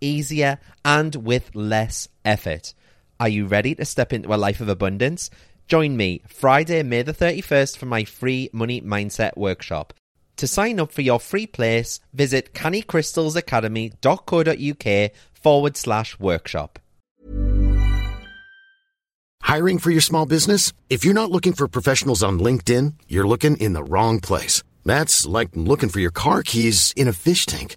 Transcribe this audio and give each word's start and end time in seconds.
easier, 0.00 0.58
and 0.84 1.16
with 1.16 1.54
less 1.54 2.08
effort. 2.24 2.74
Are 3.20 3.28
you 3.28 3.46
ready 3.46 3.74
to 3.76 3.84
step 3.84 4.12
into 4.12 4.34
a 4.34 4.36
life 4.36 4.60
of 4.60 4.68
abundance? 4.68 5.30
Join 5.66 5.96
me 5.96 6.22
Friday, 6.28 6.82
May 6.82 7.02
the 7.02 7.14
31st 7.14 7.76
for 7.76 7.86
my 7.86 8.04
free 8.04 8.50
Money 8.52 8.80
Mindset 8.80 9.36
Workshop. 9.36 9.92
To 10.36 10.46
sign 10.46 10.78
up 10.80 10.92
for 10.92 11.02
your 11.02 11.20
free 11.20 11.46
place, 11.46 12.00
visit 12.12 12.54
cannycrystalsacademy.co.uk 12.54 15.10
forward 15.32 15.76
slash 15.76 16.18
workshop. 16.18 16.78
Hiring 19.42 19.78
for 19.78 19.90
your 19.90 20.00
small 20.00 20.24
business? 20.26 20.72
If 20.88 21.04
you're 21.04 21.14
not 21.14 21.30
looking 21.30 21.52
for 21.52 21.68
professionals 21.68 22.22
on 22.22 22.40
LinkedIn, 22.40 22.94
you're 23.08 23.28
looking 23.28 23.58
in 23.58 23.74
the 23.74 23.84
wrong 23.84 24.18
place. 24.18 24.62
That's 24.84 25.26
like 25.26 25.50
looking 25.54 25.90
for 25.90 26.00
your 26.00 26.10
car 26.10 26.42
keys 26.42 26.92
in 26.96 27.08
a 27.08 27.12
fish 27.12 27.46
tank. 27.46 27.76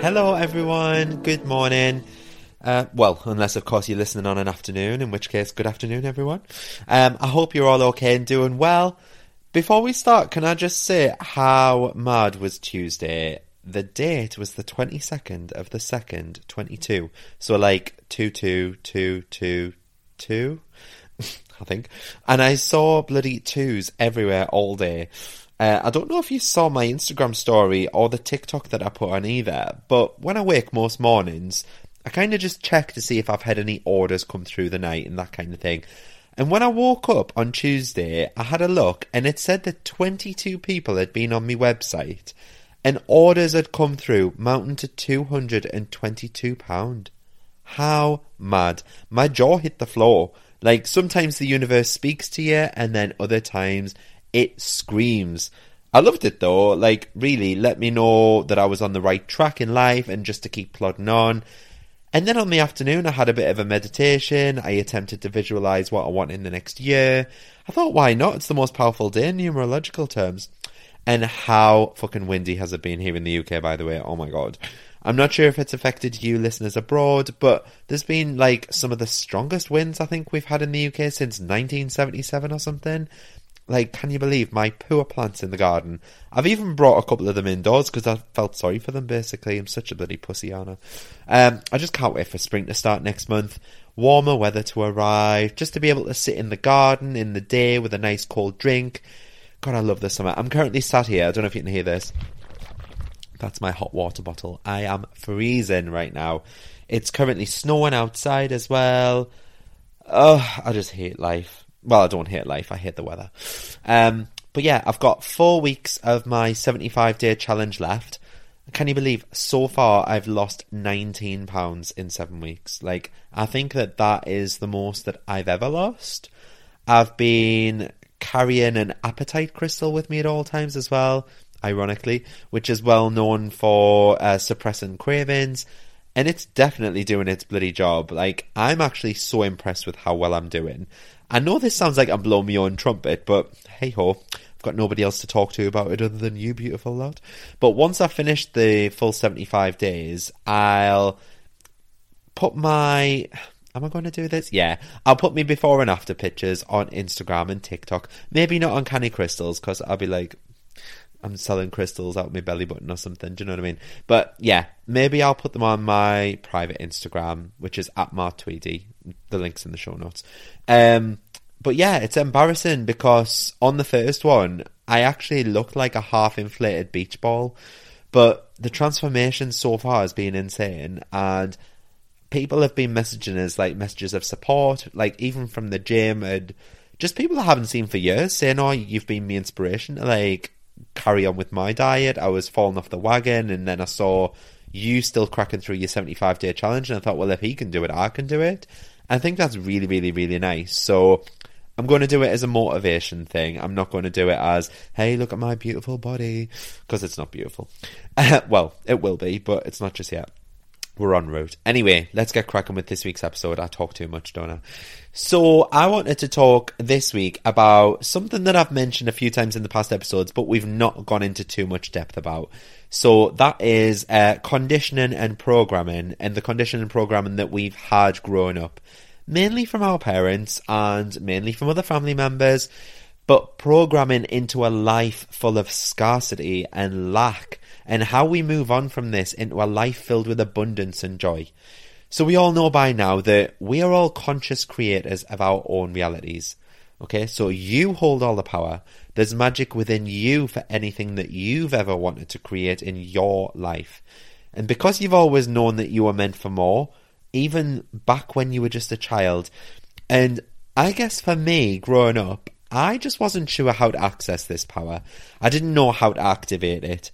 Hello, 0.00 0.34
everyone. 0.34 1.22
Good 1.22 1.44
morning. 1.44 2.02
Uh, 2.64 2.86
well, 2.94 3.20
unless 3.26 3.56
of 3.56 3.66
course 3.66 3.86
you're 3.86 3.98
listening 3.98 4.24
on 4.24 4.38
an 4.38 4.48
afternoon, 4.48 5.02
in 5.02 5.10
which 5.10 5.28
case, 5.28 5.52
good 5.52 5.66
afternoon, 5.66 6.06
everyone. 6.06 6.40
Um, 6.88 7.18
I 7.20 7.26
hope 7.26 7.54
you're 7.54 7.68
all 7.68 7.82
okay 7.82 8.16
and 8.16 8.24
doing 8.24 8.56
well. 8.56 8.98
Before 9.52 9.82
we 9.82 9.92
start, 9.92 10.30
can 10.30 10.42
I 10.42 10.54
just 10.54 10.84
say 10.84 11.14
how 11.20 11.92
mad 11.94 12.36
was 12.36 12.58
Tuesday? 12.58 13.40
The 13.62 13.82
date 13.82 14.38
was 14.38 14.54
the 14.54 14.64
22nd 14.64 15.52
of 15.52 15.68
the 15.68 15.76
2nd, 15.76 16.46
22. 16.48 17.10
So 17.38 17.56
like 17.56 18.02
22222, 18.08 20.60
I 21.20 21.64
think. 21.64 21.90
And 22.26 22.40
I 22.40 22.54
saw 22.54 23.02
bloody 23.02 23.38
twos 23.38 23.92
everywhere 23.98 24.46
all 24.46 24.76
day. 24.76 25.10
Uh, 25.60 25.80
I 25.84 25.90
don't 25.90 26.08
know 26.08 26.18
if 26.18 26.30
you 26.30 26.40
saw 26.40 26.70
my 26.70 26.86
Instagram 26.86 27.36
story 27.36 27.86
or 27.88 28.08
the 28.08 28.16
TikTok 28.16 28.70
that 28.70 28.82
I 28.82 28.88
put 28.88 29.10
on 29.10 29.26
either, 29.26 29.82
but 29.88 30.18
when 30.18 30.38
I 30.38 30.40
wake 30.40 30.72
most 30.72 30.98
mornings, 30.98 31.66
I 32.06 32.08
kind 32.08 32.32
of 32.32 32.40
just 32.40 32.62
check 32.62 32.92
to 32.92 33.02
see 33.02 33.18
if 33.18 33.28
I've 33.28 33.42
had 33.42 33.58
any 33.58 33.82
orders 33.84 34.24
come 34.24 34.46
through 34.46 34.70
the 34.70 34.78
night 34.78 35.06
and 35.06 35.18
that 35.18 35.32
kind 35.32 35.52
of 35.52 35.60
thing. 35.60 35.84
And 36.32 36.50
when 36.50 36.62
I 36.62 36.68
woke 36.68 37.10
up 37.10 37.30
on 37.36 37.52
Tuesday, 37.52 38.30
I 38.38 38.42
had 38.42 38.62
a 38.62 38.68
look 38.68 39.06
and 39.12 39.26
it 39.26 39.38
said 39.38 39.64
that 39.64 39.84
22 39.84 40.58
people 40.58 40.96
had 40.96 41.12
been 41.12 41.30
on 41.30 41.46
my 41.46 41.56
website 41.56 42.32
and 42.82 43.02
orders 43.06 43.52
had 43.52 43.70
come 43.70 43.96
through 43.96 44.32
mounting 44.38 44.76
to 44.76 44.88
£222. 44.88 47.08
How 47.64 48.22
mad. 48.38 48.82
My 49.10 49.28
jaw 49.28 49.58
hit 49.58 49.78
the 49.78 49.84
floor. 49.84 50.30
Like 50.62 50.86
sometimes 50.86 51.36
the 51.36 51.46
universe 51.46 51.90
speaks 51.90 52.30
to 52.30 52.40
you 52.40 52.70
and 52.72 52.94
then 52.94 53.12
other 53.20 53.40
times 53.40 53.94
it 54.32 54.60
screams. 54.60 55.50
I 55.92 56.00
loved 56.00 56.24
it 56.24 56.40
though. 56.40 56.70
Like, 56.70 57.10
really, 57.14 57.54
let 57.54 57.78
me 57.78 57.90
know 57.90 58.42
that 58.44 58.58
I 58.58 58.66
was 58.66 58.80
on 58.80 58.92
the 58.92 59.00
right 59.00 59.26
track 59.26 59.60
in 59.60 59.74
life 59.74 60.08
and 60.08 60.24
just 60.24 60.42
to 60.44 60.48
keep 60.48 60.72
plodding 60.72 61.08
on. 61.08 61.42
And 62.12 62.26
then 62.26 62.36
on 62.36 62.50
the 62.50 62.58
afternoon, 62.58 63.06
I 63.06 63.12
had 63.12 63.28
a 63.28 63.34
bit 63.34 63.48
of 63.48 63.58
a 63.58 63.64
meditation. 63.64 64.58
I 64.58 64.70
attempted 64.70 65.22
to 65.22 65.28
visualize 65.28 65.92
what 65.92 66.06
I 66.06 66.10
want 66.10 66.32
in 66.32 66.42
the 66.42 66.50
next 66.50 66.80
year. 66.80 67.28
I 67.68 67.72
thought, 67.72 67.94
why 67.94 68.14
not? 68.14 68.36
It's 68.36 68.48
the 68.48 68.54
most 68.54 68.74
powerful 68.74 69.10
day 69.10 69.28
in 69.28 69.36
numerological 69.36 70.08
terms. 70.08 70.48
And 71.06 71.24
how 71.24 71.92
fucking 71.96 72.26
windy 72.26 72.56
has 72.56 72.72
it 72.72 72.82
been 72.82 73.00
here 73.00 73.16
in 73.16 73.24
the 73.24 73.38
UK, 73.38 73.62
by 73.62 73.76
the 73.76 73.84
way? 73.84 74.00
Oh 74.00 74.16
my 74.16 74.28
god. 74.28 74.58
I'm 75.02 75.16
not 75.16 75.32
sure 75.32 75.46
if 75.46 75.58
it's 75.58 75.72
affected 75.72 76.22
you 76.22 76.38
listeners 76.38 76.76
abroad, 76.76 77.30
but 77.38 77.66
there's 77.86 78.02
been 78.02 78.36
like 78.36 78.66
some 78.70 78.92
of 78.92 78.98
the 78.98 79.06
strongest 79.06 79.70
winds 79.70 79.98
I 79.98 80.06
think 80.06 80.30
we've 80.30 80.44
had 80.44 80.62
in 80.62 80.72
the 80.72 80.88
UK 80.88 81.12
since 81.12 81.40
1977 81.40 82.52
or 82.52 82.58
something. 82.58 83.08
Like, 83.70 83.92
can 83.92 84.10
you 84.10 84.18
believe 84.18 84.52
my 84.52 84.70
poor 84.70 85.04
plants 85.04 85.44
in 85.44 85.52
the 85.52 85.56
garden? 85.56 86.00
I've 86.32 86.48
even 86.48 86.74
brought 86.74 86.98
a 86.98 87.06
couple 87.06 87.28
of 87.28 87.36
them 87.36 87.46
indoors 87.46 87.88
because 87.88 88.04
I 88.04 88.16
felt 88.34 88.56
sorry 88.56 88.80
for 88.80 88.90
them, 88.90 89.06
basically. 89.06 89.58
I'm 89.58 89.68
such 89.68 89.92
a 89.92 89.94
bloody 89.94 90.16
pussy, 90.16 90.52
Anna. 90.52 90.76
Um, 91.28 91.60
I 91.70 91.78
just 91.78 91.92
can't 91.92 92.12
wait 92.12 92.26
for 92.26 92.36
spring 92.36 92.66
to 92.66 92.74
start 92.74 93.04
next 93.04 93.28
month. 93.28 93.60
Warmer 93.94 94.34
weather 94.34 94.64
to 94.64 94.82
arrive, 94.82 95.54
just 95.54 95.74
to 95.74 95.80
be 95.80 95.88
able 95.88 96.06
to 96.06 96.14
sit 96.14 96.36
in 96.36 96.48
the 96.48 96.56
garden 96.56 97.14
in 97.14 97.32
the 97.32 97.40
day 97.40 97.78
with 97.78 97.94
a 97.94 97.98
nice 97.98 98.24
cold 98.24 98.58
drink. 98.58 99.02
God, 99.60 99.76
I 99.76 99.80
love 99.80 100.00
the 100.00 100.10
summer. 100.10 100.34
I'm 100.36 100.50
currently 100.50 100.80
sat 100.80 101.06
here. 101.06 101.28
I 101.28 101.30
don't 101.30 101.42
know 101.42 101.46
if 101.46 101.54
you 101.54 101.62
can 101.62 101.72
hear 101.72 101.84
this. 101.84 102.12
That's 103.38 103.60
my 103.60 103.70
hot 103.70 103.94
water 103.94 104.22
bottle. 104.22 104.60
I 104.64 104.80
am 104.80 105.06
freezing 105.14 105.90
right 105.90 106.12
now. 106.12 106.42
It's 106.88 107.12
currently 107.12 107.46
snowing 107.46 107.94
outside 107.94 108.50
as 108.50 108.68
well. 108.68 109.30
Oh, 110.08 110.60
I 110.64 110.72
just 110.72 110.90
hate 110.90 111.20
life. 111.20 111.66
Well, 111.82 112.02
I 112.02 112.08
don't 112.08 112.28
hate 112.28 112.46
life. 112.46 112.72
I 112.72 112.76
hate 112.76 112.96
the 112.96 113.02
weather. 113.02 113.30
Um, 113.84 114.28
but 114.52 114.64
yeah, 114.64 114.82
I've 114.86 114.98
got 114.98 115.24
four 115.24 115.60
weeks 115.60 115.96
of 115.98 116.26
my 116.26 116.52
75 116.52 117.18
day 117.18 117.34
challenge 117.34 117.80
left. 117.80 118.18
Can 118.72 118.88
you 118.88 118.94
believe 118.94 119.24
so 119.32 119.66
far 119.66 120.08
I've 120.08 120.28
lost 120.28 120.64
19 120.70 121.46
pounds 121.46 121.90
in 121.92 122.10
seven 122.10 122.40
weeks? 122.40 122.82
Like, 122.82 123.10
I 123.32 123.46
think 123.46 123.72
that 123.72 123.96
that 123.96 124.28
is 124.28 124.58
the 124.58 124.68
most 124.68 125.06
that 125.06 125.22
I've 125.26 125.48
ever 125.48 125.68
lost. 125.68 126.28
I've 126.86 127.16
been 127.16 127.90
carrying 128.20 128.76
an 128.76 128.94
appetite 129.02 129.54
crystal 129.54 129.92
with 129.92 130.10
me 130.10 130.20
at 130.20 130.26
all 130.26 130.44
times 130.44 130.76
as 130.76 130.90
well, 130.90 131.26
ironically, 131.64 132.24
which 132.50 132.70
is 132.70 132.82
well 132.82 133.10
known 133.10 133.50
for 133.50 134.20
uh, 134.22 134.38
suppressing 134.38 134.98
cravings. 134.98 135.66
And 136.14 136.28
it's 136.28 136.44
definitely 136.44 137.04
doing 137.04 137.28
its 137.28 137.44
bloody 137.44 137.72
job. 137.72 138.12
Like, 138.12 138.48
I'm 138.54 138.80
actually 138.80 139.14
so 139.14 139.42
impressed 139.42 139.86
with 139.86 139.96
how 139.96 140.14
well 140.14 140.34
I'm 140.34 140.48
doing. 140.48 140.86
I 141.30 141.38
know 141.38 141.58
this 141.58 141.76
sounds 141.76 141.96
like 141.96 142.08
I'm 142.08 142.22
blowing 142.22 142.46
my 142.46 142.56
own 142.56 142.76
trumpet, 142.76 143.24
but 143.24 143.52
hey 143.78 143.90
ho, 143.90 144.20
I've 144.60 144.62
got 144.62 144.74
nobody 144.74 145.02
else 145.02 145.20
to 145.20 145.26
talk 145.26 145.52
to 145.54 145.66
about 145.66 145.92
it 145.92 146.02
other 146.02 146.18
than 146.18 146.36
you, 146.36 146.52
beautiful 146.54 146.94
lot. 146.94 147.20
But 147.60 147.70
once 147.70 148.00
I 148.00 148.08
finish 148.08 148.46
the 148.46 148.88
full 148.90 149.12
75 149.12 149.78
days, 149.78 150.32
I'll 150.46 151.18
put 152.34 152.56
my. 152.56 153.28
Am 153.72 153.84
I 153.84 153.88
going 153.88 154.04
to 154.04 154.10
do 154.10 154.26
this? 154.26 154.52
Yeah. 154.52 154.78
I'll 155.06 155.14
put 155.14 155.32
me 155.32 155.44
before 155.44 155.80
and 155.80 155.88
after 155.88 156.12
pictures 156.12 156.64
on 156.68 156.88
Instagram 156.88 157.50
and 157.50 157.62
TikTok. 157.62 158.08
Maybe 158.32 158.58
not 158.58 158.72
on 158.72 158.84
Canny 158.84 159.10
Crystals, 159.10 159.60
because 159.60 159.80
I'll 159.82 159.96
be 159.96 160.08
like, 160.08 160.34
I'm 161.22 161.36
selling 161.36 161.70
crystals 161.70 162.16
out 162.16 162.32
my 162.32 162.40
belly 162.40 162.64
button 162.64 162.90
or 162.90 162.96
something. 162.96 163.34
Do 163.34 163.42
you 163.42 163.46
know 163.46 163.52
what 163.52 163.60
I 163.60 163.62
mean? 163.62 163.78
But 164.06 164.34
yeah, 164.38 164.66
maybe 164.86 165.22
I'll 165.22 165.34
put 165.34 165.52
them 165.52 165.62
on 165.62 165.82
my 165.82 166.38
private 166.42 166.78
Instagram, 166.80 167.50
which 167.58 167.78
is 167.78 167.90
at 167.96 168.12
Mart 168.12 168.38
Tweedy. 168.38 168.86
The 169.30 169.38
link's 169.38 169.64
in 169.64 169.72
the 169.72 169.78
show 169.78 169.92
notes. 169.92 170.22
Um, 170.68 171.18
but 171.62 171.76
yeah, 171.76 171.98
it's 171.98 172.16
embarrassing 172.16 172.86
because 172.86 173.54
on 173.60 173.76
the 173.76 173.84
first 173.84 174.24
one, 174.24 174.64
I 174.88 175.00
actually 175.00 175.44
looked 175.44 175.76
like 175.76 175.94
a 175.94 176.00
half 176.00 176.38
inflated 176.38 176.92
beach 176.92 177.20
ball. 177.20 177.56
But 178.12 178.50
the 178.58 178.70
transformation 178.70 179.52
so 179.52 179.78
far 179.78 180.02
has 180.02 180.12
been 180.12 180.34
insane. 180.34 181.00
And 181.12 181.56
people 182.30 182.62
have 182.62 182.74
been 182.74 182.94
messaging 182.94 183.36
us 183.36 183.58
like 183.58 183.76
messages 183.76 184.14
of 184.14 184.24
support, 184.24 184.88
like 184.94 185.20
even 185.20 185.46
from 185.46 185.68
the 185.68 185.78
gym 185.78 186.22
and 186.22 186.54
just 186.98 187.16
people 187.16 187.38
I 187.38 187.44
haven't 187.44 187.66
seen 187.66 187.86
for 187.86 187.96
years 187.96 188.34
saying, 188.34 188.58
Oh, 188.58 188.70
you've 188.70 189.06
been 189.06 189.26
my 189.26 189.34
inspiration. 189.34 189.96
Like, 189.96 190.52
carry 191.00 191.24
on 191.26 191.36
with 191.36 191.52
my 191.52 191.72
diet. 191.72 192.18
I 192.18 192.28
was 192.28 192.48
falling 192.48 192.76
off 192.76 192.90
the 192.90 192.98
wagon, 192.98 193.50
and 193.50 193.66
then 193.66 193.80
I 193.80 193.86
saw 193.86 194.32
you 194.72 195.02
still 195.02 195.26
cracking 195.26 195.60
through 195.60 195.76
your 195.76 195.88
75 195.88 196.38
day 196.38 196.52
challenge, 196.52 196.90
and 196.90 196.98
I 196.98 197.00
thought, 197.00 197.16
well, 197.16 197.30
if 197.30 197.40
he 197.40 197.54
can 197.54 197.70
do 197.70 197.84
it, 197.84 197.90
I 197.90 198.08
can 198.08 198.26
do 198.26 198.40
it. 198.40 198.66
I 199.08 199.18
think 199.18 199.38
that's 199.38 199.56
really, 199.56 199.86
really, 199.86 200.12
really 200.12 200.38
nice. 200.38 200.76
So 200.76 201.24
I'm 201.78 201.86
going 201.86 202.02
to 202.02 202.06
do 202.06 202.22
it 202.22 202.28
as 202.28 202.42
a 202.42 202.46
motivation 202.46 203.24
thing. 203.24 203.60
I'm 203.60 203.74
not 203.74 203.90
going 203.90 204.04
to 204.04 204.10
do 204.10 204.28
it 204.28 204.38
as, 204.38 204.70
hey, 204.92 205.16
look 205.16 205.32
at 205.32 205.38
my 205.38 205.54
beautiful 205.54 205.98
body, 205.98 206.48
because 206.82 207.02
it's 207.02 207.18
not 207.18 207.30
beautiful. 207.30 207.68
well, 208.48 208.74
it 208.84 209.00
will 209.00 209.16
be, 209.16 209.38
but 209.38 209.66
it's 209.66 209.80
not 209.80 209.94
just 209.94 210.12
yet. 210.12 210.30
We're 210.98 211.14
en 211.14 211.28
route. 211.28 211.56
Anyway, 211.64 212.10
let's 212.12 212.32
get 212.32 212.46
cracking 212.46 212.76
with 212.76 212.86
this 212.86 213.04
week's 213.04 213.24
episode. 213.24 213.58
I 213.58 213.68
talk 213.68 213.94
too 213.94 214.08
much, 214.08 214.32
don't 214.34 214.50
I? 214.50 214.60
So, 215.12 215.62
I 215.72 215.86
wanted 215.86 216.18
to 216.18 216.28
talk 216.28 216.74
this 216.78 217.14
week 217.14 217.40
about 217.44 218.04
something 218.04 218.44
that 218.44 218.54
I've 218.54 218.70
mentioned 218.70 219.08
a 219.08 219.12
few 219.12 219.30
times 219.30 219.56
in 219.56 219.62
the 219.62 219.68
past 219.68 219.92
episodes, 219.92 220.30
but 220.30 220.46
we've 220.46 220.66
not 220.66 221.06
gone 221.06 221.22
into 221.22 221.42
too 221.42 221.66
much 221.66 221.90
depth 221.90 222.16
about. 222.16 222.50
So, 222.90 223.30
that 223.30 223.60
is 223.62 224.04
uh, 224.10 224.36
conditioning 224.42 225.14
and 225.14 225.38
programming, 225.38 226.16
and 226.20 226.34
the 226.34 226.42
conditioning 226.42 226.82
and 226.82 226.90
programming 226.90 227.36
that 227.36 227.50
we've 227.50 227.74
had 227.74 228.22
growing 228.22 228.58
up, 228.58 228.78
mainly 229.26 229.64
from 229.64 229.82
our 229.82 229.98
parents 229.98 230.60
and 230.68 231.18
mainly 231.22 231.52
from 231.52 231.68
other 231.68 231.82
family 231.82 232.14
members, 232.14 232.68
but 233.26 233.58
programming 233.58 234.24
into 234.24 234.66
a 234.66 234.68
life 234.68 235.26
full 235.30 235.56
of 235.56 235.70
scarcity 235.70 236.66
and 236.72 237.14
lack 237.14 237.58
and 237.90 238.04
how 238.04 238.24
we 238.24 238.40
move 238.40 238.70
on 238.70 238.88
from 238.88 239.10
this 239.10 239.32
into 239.32 239.60
a 239.60 239.66
life 239.66 239.98
filled 239.98 240.28
with 240.28 240.38
abundance 240.38 241.02
and 241.02 241.18
joy. 241.18 241.50
So 242.08 242.24
we 242.24 242.36
all 242.36 242.52
know 242.52 242.70
by 242.70 242.92
now 242.92 243.20
that 243.22 243.56
we 243.58 243.82
are 243.82 243.90
all 243.92 244.10
conscious 244.10 244.64
creators 244.64 245.24
of 245.24 245.40
our 245.40 245.66
own 245.68 245.92
realities. 245.92 246.54
Okay, 247.02 247.26
so 247.26 247.48
you 247.48 247.94
hold 247.94 248.22
all 248.22 248.36
the 248.36 248.44
power. 248.44 248.82
There's 249.16 249.34
magic 249.34 249.74
within 249.74 250.06
you 250.06 250.46
for 250.46 250.62
anything 250.70 251.16
that 251.16 251.30
you've 251.30 251.74
ever 251.74 251.96
wanted 251.96 252.28
to 252.28 252.38
create 252.38 252.80
in 252.80 252.94
your 252.94 253.50
life. 253.56 254.02
And 254.54 254.68
because 254.68 255.00
you've 255.00 255.12
always 255.12 255.48
known 255.48 255.74
that 255.76 255.90
you 255.90 256.04
were 256.04 256.12
meant 256.12 256.36
for 256.36 256.48
more, 256.48 256.90
even 257.32 257.88
back 257.92 258.36
when 258.36 258.52
you 258.52 258.62
were 258.62 258.68
just 258.68 258.92
a 258.92 258.96
child, 258.96 259.50
and 260.08 260.38
I 260.76 260.92
guess 260.92 261.20
for 261.20 261.34
me, 261.34 261.78
growing 261.78 262.18
up, 262.18 262.50
I 262.70 262.98
just 262.98 263.18
wasn't 263.18 263.50
sure 263.50 263.72
how 263.72 263.90
to 263.90 264.00
access 264.00 264.44
this 264.44 264.64
power. 264.64 265.02
I 265.40 265.48
didn't 265.48 265.74
know 265.74 265.90
how 265.90 266.12
to 266.12 266.20
activate 266.20 266.84
it. 266.84 267.10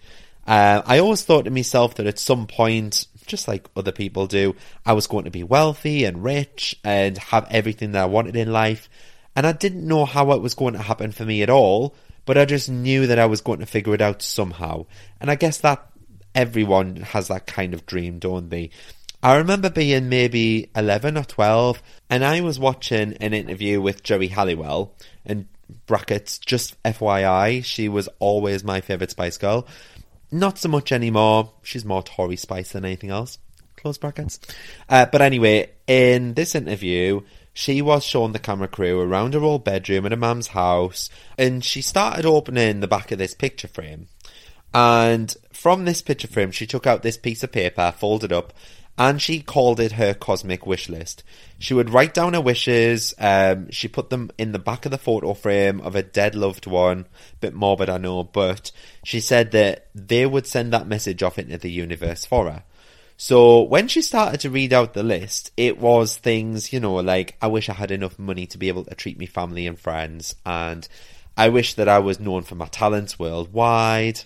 Uh, 0.46 0.82
I 0.86 0.98
always 0.98 1.24
thought 1.24 1.46
to 1.46 1.50
myself 1.50 1.96
that 1.96 2.06
at 2.06 2.18
some 2.18 2.46
point, 2.46 3.06
just 3.26 3.48
like 3.48 3.68
other 3.76 3.92
people 3.92 4.26
do, 4.26 4.54
I 4.84 4.92
was 4.92 5.06
going 5.06 5.24
to 5.24 5.30
be 5.30 5.42
wealthy 5.42 6.04
and 6.04 6.22
rich 6.22 6.78
and 6.84 7.18
have 7.18 7.48
everything 7.50 7.92
that 7.92 8.02
I 8.02 8.06
wanted 8.06 8.36
in 8.36 8.52
life. 8.52 8.88
And 9.34 9.46
I 9.46 9.52
didn't 9.52 9.86
know 9.86 10.04
how 10.04 10.32
it 10.32 10.40
was 10.40 10.54
going 10.54 10.74
to 10.74 10.82
happen 10.82 11.12
for 11.12 11.24
me 11.24 11.42
at 11.42 11.50
all, 11.50 11.94
but 12.24 12.38
I 12.38 12.44
just 12.44 12.70
knew 12.70 13.06
that 13.08 13.18
I 13.18 13.26
was 13.26 13.40
going 13.40 13.58
to 13.58 13.66
figure 13.66 13.94
it 13.94 14.00
out 14.00 14.22
somehow. 14.22 14.86
And 15.20 15.30
I 15.30 15.34
guess 15.34 15.58
that 15.58 15.90
everyone 16.34 16.96
has 16.96 17.28
that 17.28 17.46
kind 17.46 17.74
of 17.74 17.86
dream, 17.86 18.18
don't 18.18 18.48
they? 18.48 18.70
I 19.22 19.36
remember 19.36 19.70
being 19.70 20.08
maybe 20.08 20.70
11 20.76 21.18
or 21.18 21.24
12, 21.24 21.82
and 22.08 22.24
I 22.24 22.42
was 22.42 22.60
watching 22.60 23.14
an 23.14 23.34
interview 23.34 23.80
with 23.80 24.02
Geri 24.02 24.28
Halliwell, 24.28 24.94
and 25.24 25.48
brackets, 25.86 26.38
just 26.38 26.80
FYI, 26.84 27.64
she 27.64 27.88
was 27.88 28.08
always 28.18 28.62
my 28.62 28.80
favourite 28.80 29.10
Spice 29.10 29.38
Girl. 29.38 29.66
Not 30.30 30.58
so 30.58 30.68
much 30.68 30.92
anymore. 30.92 31.52
She's 31.62 31.84
more 31.84 32.02
Tory 32.02 32.36
Spice 32.36 32.72
than 32.72 32.84
anything 32.84 33.10
else. 33.10 33.38
Close 33.76 33.98
brackets. 33.98 34.40
Uh, 34.88 35.06
but 35.06 35.22
anyway, 35.22 35.70
in 35.86 36.34
this 36.34 36.54
interview, 36.54 37.20
she 37.52 37.80
was 37.80 38.04
showing 38.04 38.32
the 38.32 38.38
camera 38.38 38.68
crew 38.68 39.00
around 39.00 39.34
her 39.34 39.40
old 39.40 39.64
bedroom 39.64 40.04
in 40.04 40.12
her 40.12 40.16
mum's 40.18 40.48
house, 40.48 41.08
and 41.38 41.64
she 41.64 41.80
started 41.80 42.26
opening 42.26 42.80
the 42.80 42.88
back 42.88 43.12
of 43.12 43.18
this 43.18 43.34
picture 43.34 43.68
frame. 43.68 44.08
And 44.74 45.34
from 45.52 45.84
this 45.84 46.02
picture 46.02 46.28
frame, 46.28 46.50
she 46.50 46.66
took 46.66 46.86
out 46.86 47.02
this 47.02 47.16
piece 47.16 47.42
of 47.42 47.52
paper, 47.52 47.94
folded 47.96 48.32
up, 48.32 48.52
and 48.98 49.20
she 49.20 49.40
called 49.40 49.78
it 49.78 49.92
her 49.92 50.14
cosmic 50.14 50.66
wish 50.66 50.88
list. 50.88 51.22
She 51.58 51.74
would 51.74 51.90
write 51.90 52.14
down 52.14 52.34
her 52.34 52.40
wishes. 52.40 53.14
Um, 53.18 53.70
she 53.70 53.88
put 53.88 54.10
them 54.10 54.30
in 54.38 54.52
the 54.52 54.58
back 54.58 54.84
of 54.84 54.90
the 54.90 54.98
photo 54.98 55.34
frame 55.34 55.80
of 55.80 55.94
a 55.94 56.02
dead 56.02 56.34
loved 56.34 56.66
one. 56.66 57.06
Bit 57.40 57.54
morbid, 57.54 57.90
I 57.90 57.98
know, 57.98 58.24
but 58.24 58.72
she 59.04 59.20
said 59.20 59.50
that 59.52 59.88
they 59.94 60.24
would 60.24 60.46
send 60.46 60.72
that 60.72 60.86
message 60.86 61.22
off 61.22 61.38
into 61.38 61.58
the 61.58 61.70
universe 61.70 62.24
for 62.24 62.50
her. 62.50 62.64
So 63.18 63.62
when 63.62 63.88
she 63.88 64.02
started 64.02 64.40
to 64.40 64.50
read 64.50 64.72
out 64.72 64.92
the 64.92 65.02
list, 65.02 65.50
it 65.56 65.78
was 65.78 66.16
things, 66.16 66.72
you 66.72 66.80
know, 66.80 66.96
like 66.96 67.36
I 67.40 67.46
wish 67.46 67.68
I 67.68 67.74
had 67.74 67.90
enough 67.90 68.18
money 68.18 68.46
to 68.46 68.58
be 68.58 68.68
able 68.68 68.84
to 68.84 68.94
treat 68.94 69.18
me 69.18 69.24
family 69.26 69.66
and 69.66 69.78
friends, 69.78 70.36
and 70.44 70.86
I 71.36 71.48
wish 71.48 71.74
that 71.74 71.88
I 71.88 71.98
was 71.98 72.20
known 72.20 72.42
for 72.42 72.56
my 72.56 72.66
talents 72.66 73.18
worldwide 73.18 74.20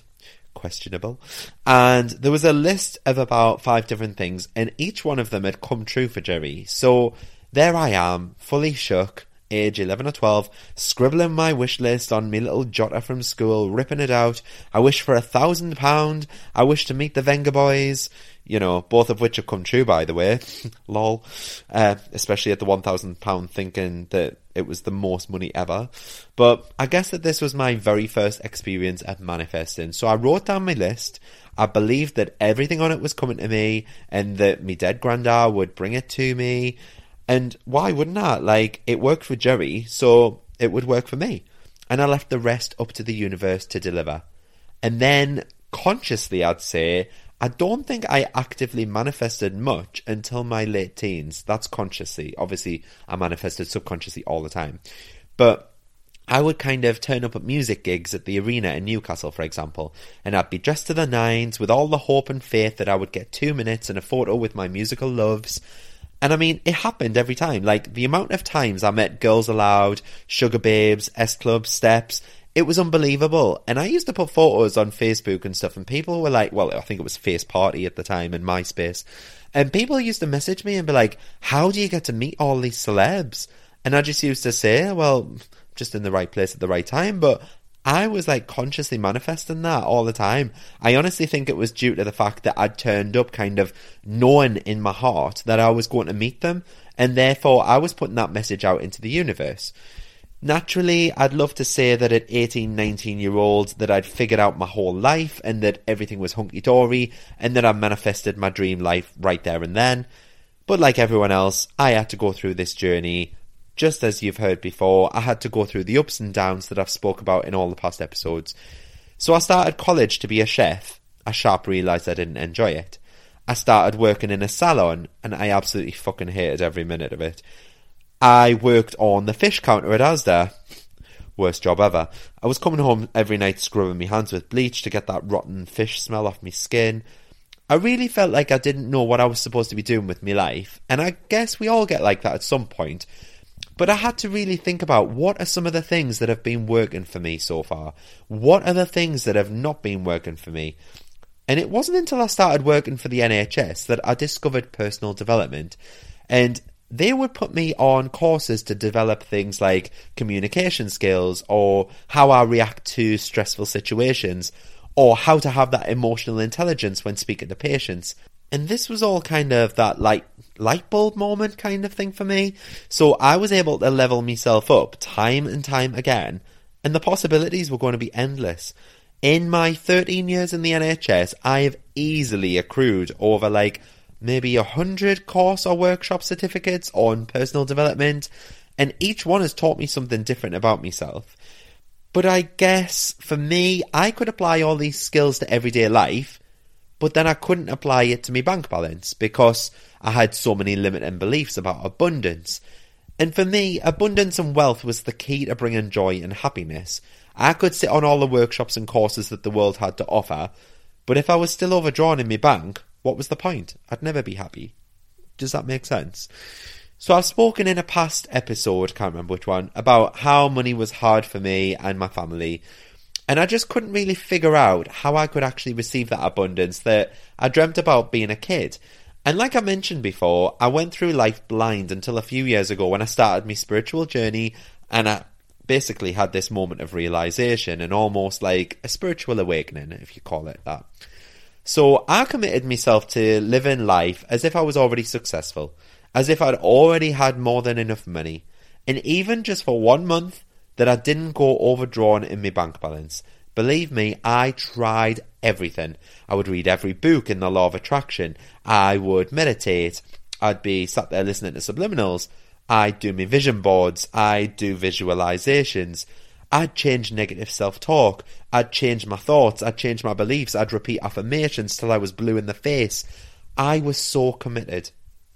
questionable. 0.54 1.21
And 1.66 2.11
there 2.11 2.33
was 2.33 2.45
a 2.45 2.52
list 2.52 2.99
of 3.07 3.19
about 3.19 3.62
five 3.62 3.87
different 3.87 4.16
things, 4.16 4.49
and 4.54 4.73
each 4.78 5.04
one 5.04 5.19
of 5.19 5.30
them 5.30 5.45
had 5.45 5.61
come 5.61 5.85
true 5.85 6.09
for 6.09 6.21
Geri. 6.21 6.64
So 6.64 7.14
there 7.52 7.75
I 7.75 7.90
am, 7.90 8.35
fully 8.38 8.75
shook, 8.75 9.26
age 9.50 9.80
11 9.80 10.07
or 10.07 10.12
12, 10.12 10.50
scribbling 10.76 11.33
my 11.33 11.52
wish 11.52 11.80
list 11.80 12.12
on 12.12 12.30
me 12.30 12.40
little 12.40 12.64
jotter 12.64 13.02
from 13.02 13.23
school, 13.23 13.71
ripping 13.71 14.00
it 14.00 14.11
out. 14.11 14.42
I 14.73 14.78
wish 14.78 15.00
for 15.00 15.14
a 15.14 15.21
thousand 15.21 15.76
pound. 15.76 16.26
I 16.54 16.62
wish 16.62 16.87
to 16.87 16.95
meet 16.95 17.14
the 17.14 17.23
Vengaboys. 17.23 18.09
you 18.45 18.59
know, 18.59 18.83
both 18.83 19.11
of 19.11 19.21
which 19.21 19.37
have 19.37 19.47
come 19.47 19.64
true, 19.64 19.85
by 19.85 20.04
the 20.04 20.14
way. 20.14 20.40
Lol. 20.88 21.25
Uh, 21.69 21.97
especially 22.12 22.52
at 22.52 22.59
the 22.59 22.66
£1,000 22.66 23.50
thinking 23.50 24.07
that 24.11 24.37
it 24.54 24.66
was 24.66 24.83
the 24.83 24.90
most 24.90 25.30
money 25.30 25.54
ever. 25.54 25.88
But 26.37 26.71
I 26.78 26.87
guess 26.87 27.11
that 27.11 27.23
this 27.23 27.40
was 27.40 27.54
my 27.54 27.75
very 27.75 28.07
first 28.07 28.40
experience 28.45 29.02
at 29.07 29.21
manifesting. 29.21 29.92
So 29.92 30.07
I 30.07 30.16
wrote 30.16 30.47
down 30.47 30.64
my 30.64 30.73
list. 30.73 31.21
I 31.57 31.66
believed 31.66 32.16
that 32.16 32.37
everything 32.40 32.80
on 32.80 32.92
it 32.92 33.00
was 33.00 33.12
coming 33.12 33.38
to 33.38 33.49
me 33.49 33.87
and 34.09 34.38
that 34.38 34.62
my 34.62 34.75
dead 34.75 35.00
granddad 35.00 35.54
would 35.54 35.75
bring 35.75 35.92
it 35.92 36.09
to 36.11 36.35
me. 36.35 36.78
And 37.28 37.57
why 37.64 37.92
wouldn't 37.92 38.19
I? 38.19 38.38
Like, 38.38 38.83
it 38.87 38.99
worked 38.99 39.25
for 39.25 39.37
Geri, 39.37 39.85
so 39.85 40.42
it 40.59 40.73
would 40.73 40.85
work 40.85 41.07
for 41.07 41.16
me. 41.16 41.45
And 41.88 42.02
I 42.02 42.07
left 42.07 42.30
the 42.30 42.40
rest 42.40 42.75
up 42.78 42.92
to 42.92 43.02
the 43.02 43.14
universe 43.14 43.66
to 43.66 43.78
deliver. 43.78 44.23
And 44.83 44.99
then, 44.99 45.45
consciously, 45.71 46.42
I'd 46.42 46.61
say, 46.61 47.09
I 47.40 47.49
don't 47.49 47.87
think 47.87 48.04
I 48.09 48.26
actively 48.35 48.85
manifested 48.85 49.56
much 49.56 50.02
until 50.06 50.44
my 50.44 50.64
late 50.64 50.97
teens. 50.97 51.42
That's 51.42 51.66
consciously. 51.66 52.35
Obviously, 52.37 52.85
I 53.09 53.16
manifested 53.16 53.68
subconsciously 53.68 54.25
all 54.25 54.42
the 54.42 54.50
time. 54.50 54.80
But 55.38 55.73
I 56.28 56.42
would 56.42 56.59
kind 56.59 56.85
of 56.85 57.00
turn 57.00 57.25
up 57.25 57.35
at 57.35 57.42
music 57.42 57.82
gigs 57.82 58.14
at 58.14 58.25
the 58.25 58.38
arena 58.38 58.75
in 58.75 58.85
Newcastle, 58.85 59.32
for 59.32 59.42
example, 59.42 59.94
and 60.25 60.37
I'd 60.37 60.50
be 60.50 60.59
dressed 60.59 60.87
to 60.87 60.94
the 60.94 61.06
nines 61.06 61.59
with 61.59 61.70
all 61.70 61.88
the 61.88 61.99
hope 61.99 62.30
and 62.30 62.42
faith 62.42 62.76
that 62.76 62.88
I 62.88 62.94
would 62.94 63.11
get 63.11 63.32
two 63.32 63.52
minutes 63.52 63.88
and 63.88 63.99
a 63.99 64.02
photo 64.02 64.37
with 64.37 64.54
my 64.54 64.68
musical 64.68 65.09
loves. 65.09 65.61
And 66.23 66.32
I 66.32 66.37
mean, 66.37 66.61
it 66.64 66.75
happened 66.75 67.16
every 67.16 67.35
time. 67.35 67.64
Like, 67.64 67.94
the 67.94 68.04
amount 68.04 68.30
of 68.30 68.44
times 68.44 68.85
I 68.85 68.90
met 68.90 69.20
Girls 69.20 69.49
Aloud, 69.49 70.02
Sugababes, 70.28 71.09
S 71.16 71.35
Club, 71.35 71.66
Steps, 71.66 72.20
it 72.54 72.62
was 72.62 72.78
unbelievable. 72.78 73.62
And 73.66 73.78
I 73.78 73.87
used 73.87 74.07
to 74.07 74.12
put 74.12 74.30
photos 74.30 74.76
on 74.76 74.90
Facebook 74.90 75.45
and 75.45 75.57
stuff, 75.57 75.76
and 75.76 75.87
people 75.87 76.23
were 76.23 76.30
like, 76.30 76.52
well, 76.52 76.75
I 76.75 76.80
think 76.80 77.00
it 77.00 77.04
was 77.04 77.19
Faceparty 77.19 77.87
at 77.87 77.97
the 77.97 78.02
time 78.02 78.35
in 78.35 78.42
MySpace. 78.42 79.04
And 79.52 79.73
people 79.73 80.00
used 80.00 80.21
to 80.21 80.26
message 80.26 80.64
me 80.64 80.76
and 80.76 80.87
be 80.87 80.92
like, 80.92 81.19
how 81.40 81.71
do 81.71 81.80
you 81.80 81.88
get 81.88 82.04
to 82.04 82.12
meet 82.12 82.37
all 82.38 82.59
these 82.59 82.78
celebs? 82.78 83.49
And 83.85 83.97
I 83.97 84.02
just 84.02 84.23
used 84.23 84.42
to 84.45 84.52
say, 84.52 84.92
well, 84.92 85.37
just 85.75 85.95
in 85.95 86.02
the 86.02 86.11
right 86.11 86.30
place 86.30 86.54
at 86.54 86.61
the 86.61 86.69
right 86.69 86.87
time. 86.87 87.21
But 87.21 87.42
I 87.85 88.09
was 88.09 88.28
like 88.28 88.47
consciously 88.47 88.99
manifesting 88.99 89.62
that 89.62 89.85
all 89.85 90.04
the 90.04 90.12
time. 90.12 90.52
I 90.80 90.97
honestly 90.97 91.26
think 91.26 91.49
it 91.49 91.57
was 91.57 91.73
due 91.73 91.95
to 91.95 92.04
the 92.04 92.12
fact 92.12 92.42
that 92.42 92.59
I'd 92.59 92.76
turned 92.76 93.16
up 93.16 93.33
kind 93.33 93.59
of 93.59 93.73
knowing 94.04 94.57
in 94.59 94.80
my 94.80 94.92
heart 94.92 95.42
that 95.47 95.59
I 95.61 95.71
was 95.71 95.87
going 95.87 96.07
to 96.09 96.12
meet 96.12 96.42
them. 96.42 96.62
And 96.99 97.16
therefore, 97.16 97.64
I 97.64 97.78
was 97.78 97.95
putting 97.95 98.16
that 98.16 98.33
message 98.33 98.64
out 98.64 98.83
into 98.83 99.00
the 99.00 99.09
universe. 99.09 99.73
Naturally, 100.42 101.12
I'd 101.12 101.35
love 101.35 101.54
to 101.56 101.64
say 101.64 101.97
that 101.97 102.12
at 102.12 102.25
18, 102.28 102.75
19 102.75 103.18
year 103.18 103.35
old 103.35 103.78
that 103.78 103.90
I'd 103.90 104.06
figured 104.06 104.40
out 104.40 104.56
my 104.56 104.66
whole 104.66 104.94
life 104.94 105.38
and 105.44 105.62
that 105.62 105.82
everything 105.87 106.18
was 106.18 106.32
hunky 106.32 106.62
dory 106.62 107.12
and 107.38 107.54
that 107.56 107.64
I 107.66 107.73
manifested 107.73 108.38
my 108.38 108.49
dream 108.49 108.78
life 108.78 109.12
right 109.20 109.42
there 109.44 109.62
and 109.62 109.76
then. 109.76 110.06
But 110.66 110.80
like 110.80 110.99
everyone 110.99 111.30
else, 111.30 111.68
I 111.78 111.90
had 111.90 112.09
to 112.11 112.16
go 112.16 112.32
through 112.32 112.54
this 112.54 112.75
journey. 112.75 113.35
Just 113.76 114.02
as 114.02 114.23
you've 114.23 114.38
heard 114.38 114.62
before, 114.62 115.14
I 115.14 115.20
had 115.20 115.42
to 115.42 115.50
go 115.50 115.66
through 115.66 115.85
the 115.85 115.99
ups 115.99 116.20
and 116.20 116.32
downs 116.32 116.68
that 116.68 116.78
I've 116.78 116.88
spoke 116.88 117.20
about 117.20 117.44
in 117.44 117.54
all 117.54 117.68
the 117.68 117.76
past 117.76 118.00
episodes. 118.00 118.54
So 119.18 119.35
I 119.35 119.40
started 119.40 119.76
college 119.76 120.20
to 120.20 120.28
be 120.28 120.40
a 120.40 120.47
chef. 120.47 121.00
I 121.26 121.32
sharp 121.32 121.66
realised 121.66 122.09
I 122.09 122.14
didn't 122.14 122.38
enjoy 122.38 122.70
it. 122.70 122.99
I 123.47 123.54
started 123.54 123.99
working 123.99 124.30
in 124.30 124.42
a 124.42 124.49
salon 124.49 125.09
and 125.23 125.35
I 125.35 125.50
absolutely 125.50 125.92
fucking 125.92 126.28
hated 126.28 126.62
every 126.62 126.85
minute 126.85 127.12
of 127.12 127.20
it. 127.20 127.42
I 128.21 128.55
worked 128.55 128.95
on 128.99 129.25
the 129.25 129.33
fish 129.33 129.61
counter 129.61 129.93
at 129.93 130.00
Asda. 130.00 130.53
Worst 131.39 131.62
job 131.62 131.81
ever. 131.81 132.09
I 132.43 132.47
was 132.47 132.59
coming 132.59 132.81
home 132.81 133.09
every 133.15 133.39
night 133.39 133.59
scrubbing 133.59 133.99
my 133.99 134.05
hands 134.05 134.31
with 134.31 134.50
bleach 134.50 134.83
to 134.83 134.91
get 134.91 135.07
that 135.07 135.23
rotten 135.25 135.65
fish 135.65 136.03
smell 136.03 136.27
off 136.27 136.43
my 136.43 136.50
skin. 136.50 137.03
I 137.71 137.75
really 137.77 138.09
felt 138.09 138.31
like 138.31 138.50
I 138.50 138.59
didn't 138.59 138.91
know 138.91 139.05
what 139.05 139.21
I 139.21 139.27
was 139.27 139.41
supposed 139.41 139.71
to 139.71 139.77
be 139.77 139.83
doing 139.83 140.07
with 140.07 140.23
my 140.23 140.33
life, 140.33 140.81
and 140.89 141.00
I 141.00 141.17
guess 141.31 141.59
we 141.59 141.69
all 141.69 141.87
get 141.87 142.03
like 142.03 142.23
that 142.23 142.35
at 142.35 142.43
some 142.43 142.67
point. 142.67 143.07
But 143.79 143.89
I 143.89 143.95
had 143.95 144.19
to 144.19 144.29
really 144.29 144.57
think 144.57 144.83
about 144.83 145.09
what 145.09 145.41
are 145.41 145.47
some 145.47 145.67
of 145.67 145.73
the 145.73 145.81
things 145.81 146.19
that 146.19 146.29
have 146.29 146.43
been 146.43 146.67
working 146.67 147.05
for 147.05 147.21
me 147.21 147.39
so 147.39 147.62
far? 147.62 147.95
What 148.29 148.67
are 148.67 148.75
the 148.75 148.85
things 148.85 149.25
that 149.25 149.37
have 149.37 149.50
not 149.50 149.83
been 149.83 150.05
working 150.05 150.37
for 150.37 150.50
me? 150.50 150.77
And 151.49 151.59
it 151.59 151.71
wasn't 151.71 151.97
until 151.97 152.21
I 152.21 152.27
started 152.27 152.67
working 152.67 152.99
for 152.99 153.09
the 153.09 153.21
NHS 153.21 153.87
that 153.87 154.00
I 154.05 154.15
discovered 154.15 154.73
personal 154.73 155.15
development. 155.15 155.79
And 156.29 156.61
they 156.90 157.12
would 157.12 157.35
put 157.35 157.54
me 157.54 157.73
on 157.75 158.09
courses 158.09 158.64
to 158.64 158.75
develop 158.75 159.23
things 159.23 159.61
like 159.61 159.90
communication 160.16 160.90
skills 160.90 161.42
or 161.49 161.88
how 162.09 162.30
I 162.30 162.42
react 162.42 162.85
to 162.87 163.16
stressful 163.16 163.66
situations 163.66 164.50
or 164.97 165.16
how 165.16 165.38
to 165.38 165.50
have 165.50 165.70
that 165.70 165.88
emotional 165.88 166.40
intelligence 166.40 167.04
when 167.04 167.16
speaking 167.16 167.49
to 167.49 167.54
patients. 167.54 168.16
And 168.52 168.66
this 168.66 168.88
was 168.88 169.02
all 169.02 169.23
kind 169.23 169.52
of 169.52 169.76
that 169.76 170.00
light 170.00 170.25
light 170.59 170.90
bulb 170.90 171.16
moment 171.16 171.56
kind 171.56 171.85
of 171.85 171.92
thing 171.92 172.11
for 172.11 172.25
me. 172.25 172.54
So 172.88 173.14
I 173.14 173.37
was 173.37 173.52
able 173.52 173.78
to 173.78 173.90
level 173.90 174.20
myself 174.20 174.70
up 174.70 174.97
time 174.99 175.47
and 175.47 175.64
time 175.64 175.94
again, 175.94 176.40
and 176.82 176.92
the 176.92 177.00
possibilities 177.00 177.70
were 177.70 177.78
going 177.78 177.92
to 177.92 177.99
be 177.99 178.12
endless. 178.12 178.75
In 179.23 179.49
my 179.50 179.75
13 179.75 180.28
years 180.28 180.52
in 180.52 180.62
the 180.62 180.73
NHS, 180.73 181.35
I 181.44 181.61
have 181.61 181.76
easily 181.94 182.59
accrued 182.59 183.12
over 183.20 183.49
like 183.49 183.80
maybe 184.21 184.57
a 184.57 184.62
hundred 184.62 185.27
course 185.27 185.67
or 185.67 185.77
workshop 185.77 186.23
certificates 186.23 186.91
on 186.95 187.27
personal 187.27 187.65
development, 187.65 188.29
and 188.77 188.95
each 189.00 189.25
one 189.27 189.41
has 189.41 189.55
taught 189.55 189.79
me 189.79 189.87
something 189.87 190.23
different 190.23 190.55
about 190.55 190.83
myself. 190.83 191.37
But 192.12 192.27
I 192.27 192.43
guess 192.43 193.15
for 193.21 193.37
me, 193.37 193.83
I 193.95 194.11
could 194.11 194.29
apply 194.29 194.62
all 194.62 194.77
these 194.77 194.99
skills 194.99 195.39
to 195.39 195.50
everyday 195.50 195.89
life, 195.89 196.41
but 196.99 197.15
then 197.15 197.27
I 197.27 197.35
couldn't 197.35 197.69
apply 197.69 198.05
it 198.05 198.25
to 198.25 198.33
my 198.33 198.41
bank 198.41 198.69
balance 198.69 199.15
because 199.15 199.71
I 200.00 200.11
had 200.11 200.35
so 200.35 200.55
many 200.55 200.77
limiting 200.77 201.19
beliefs 201.19 201.57
about 201.57 201.87
abundance. 201.87 202.61
And 203.19 203.35
for 203.35 203.45
me, 203.45 203.81
abundance 203.81 204.39
and 204.39 204.57
wealth 204.57 204.83
was 204.83 205.03
the 205.03 205.12
key 205.12 205.45
to 205.45 205.55
bringing 205.55 205.91
joy 205.91 206.21
and 206.23 206.33
happiness. 206.33 207.00
I 207.37 207.53
could 207.53 207.75
sit 207.75 207.91
on 207.91 208.05
all 208.05 208.19
the 208.19 208.27
workshops 208.27 208.77
and 208.77 208.89
courses 208.89 209.29
that 209.29 209.45
the 209.45 209.50
world 209.50 209.77
had 209.77 209.97
to 209.99 210.07
offer, 210.07 210.50
but 211.07 211.17
if 211.17 211.31
I 211.31 211.37
was 211.37 211.50
still 211.50 211.73
overdrawn 211.73 212.21
in 212.21 212.29
my 212.29 212.37
bank, 212.37 212.83
what 213.02 213.16
was 213.16 213.28
the 213.28 213.37
point? 213.37 213.75
I'd 213.88 214.02
never 214.02 214.23
be 214.23 214.35
happy. 214.35 214.75
Does 215.38 215.52
that 215.52 215.66
make 215.66 215.87
sense? 215.87 216.28
So 216.99 217.14
I've 217.14 217.25
spoken 217.25 217.66
in 217.66 217.78
a 217.78 217.83
past 217.83 218.28
episode, 218.30 218.95
can't 218.95 219.14
remember 219.14 219.33
which 219.33 219.47
one, 219.47 219.71
about 219.75 220.19
how 220.19 220.49
money 220.49 220.75
was 220.75 220.90
hard 220.90 221.25
for 221.25 221.40
me 221.40 221.75
and 221.75 221.99
my 221.99 222.09
family. 222.09 222.62
And 223.26 223.40
I 223.40 223.47
just 223.47 223.71
couldn't 223.71 223.92
really 223.92 224.14
figure 224.14 224.54
out 224.54 224.88
how 224.88 225.16
I 225.16 225.26
could 225.26 225.42
actually 225.42 225.73
receive 225.73 226.11
that 226.11 226.23
abundance 226.23 226.80
that 226.80 227.14
I 227.38 227.49
dreamt 227.49 227.78
about 227.78 228.12
being 228.12 228.30
a 228.30 228.37
kid. 228.37 228.76
And 229.25 229.38
like 229.38 229.57
I 229.57 229.61
mentioned 229.61 230.02
before, 230.02 230.57
I 230.61 230.69
went 230.69 230.92
through 230.92 231.12
life 231.12 231.47
blind 231.49 231.90
until 231.90 232.19
a 232.19 232.23
few 232.23 232.45
years 232.45 232.71
ago 232.71 232.88
when 232.88 233.02
I 233.02 233.07
started 233.07 233.47
my 233.47 233.54
spiritual 233.54 234.04
journey 234.04 234.54
and 234.90 235.09
I 235.09 235.25
basically 235.66 236.12
had 236.12 236.33
this 236.33 236.50
moment 236.50 236.80
of 236.80 236.95
realization 236.95 237.80
and 237.80 237.92
almost 237.92 238.42
like 238.42 238.78
a 238.83 238.88
spiritual 238.88 239.38
awakening, 239.38 239.92
if 239.92 240.16
you 240.16 240.23
call 240.23 240.49
it 240.49 240.61
that. 240.64 240.85
So 241.64 242.05
I 242.09 242.25
committed 242.25 242.64
myself 242.64 243.07
to 243.09 243.40
living 243.40 243.87
life 243.87 244.25
as 244.29 244.45
if 244.45 244.57
I 244.57 244.62
was 244.62 244.76
already 244.76 245.02
successful, 245.02 245.75
as 246.14 246.29
if 246.29 246.43
I'd 246.43 246.55
already 246.55 247.12
had 247.12 247.38
more 247.38 247.62
than 247.62 247.79
enough 247.79 248.07
money, 248.07 248.45
and 248.87 248.99
even 248.99 249.45
just 249.45 249.64
for 249.64 249.81
one 249.81 250.07
month 250.07 250.43
that 250.76 250.88
I 250.88 250.97
didn't 250.97 251.33
go 251.33 251.59
overdrawn 251.59 252.25
in 252.25 252.43
my 252.43 252.50
bank 252.50 252.81
balance. 252.81 253.23
Believe 253.55 253.93
me, 253.93 254.17
I 254.25 254.52
tried 254.52 255.21
everything. 255.43 255.97
I 256.29 256.35
would 256.35 256.49
read 256.49 256.67
every 256.67 256.93
book 256.93 257.29
in 257.29 257.40
the 257.40 257.50
law 257.50 257.67
of 257.67 257.75
attraction. 257.75 258.37
I 258.64 258.97
would 258.97 259.33
meditate. 259.33 260.00
I'd 260.40 260.62
be 260.62 260.87
sat 260.87 261.11
there 261.11 261.25
listening 261.25 261.55
to 261.55 261.61
subliminals. 261.61 262.29
I'd 262.69 262.99
do 263.00 263.12
my 263.12 263.25
vision 263.26 263.61
boards. 263.61 264.09
I'd 264.14 264.57
do 264.57 264.76
visualizations. 264.76 266.07
I'd 266.52 266.75
change 266.75 267.12
negative 267.12 267.50
self 267.50 267.78
talk. 267.78 268.25
I'd 268.52 268.73
change 268.73 269.07
my 269.07 269.16
thoughts. 269.16 269.62
I'd 269.62 269.76
change 269.76 270.02
my 270.02 270.14
beliefs. 270.14 270.54
I'd 270.54 270.73
repeat 270.73 271.00
affirmations 271.02 271.76
till 271.76 271.92
I 271.92 271.99
was 271.99 272.12
blue 272.12 272.37
in 272.37 272.47
the 272.47 272.54
face. 272.54 273.04
I 273.57 273.78
was 273.78 273.99
so 273.99 274.33
committed. 274.33 274.90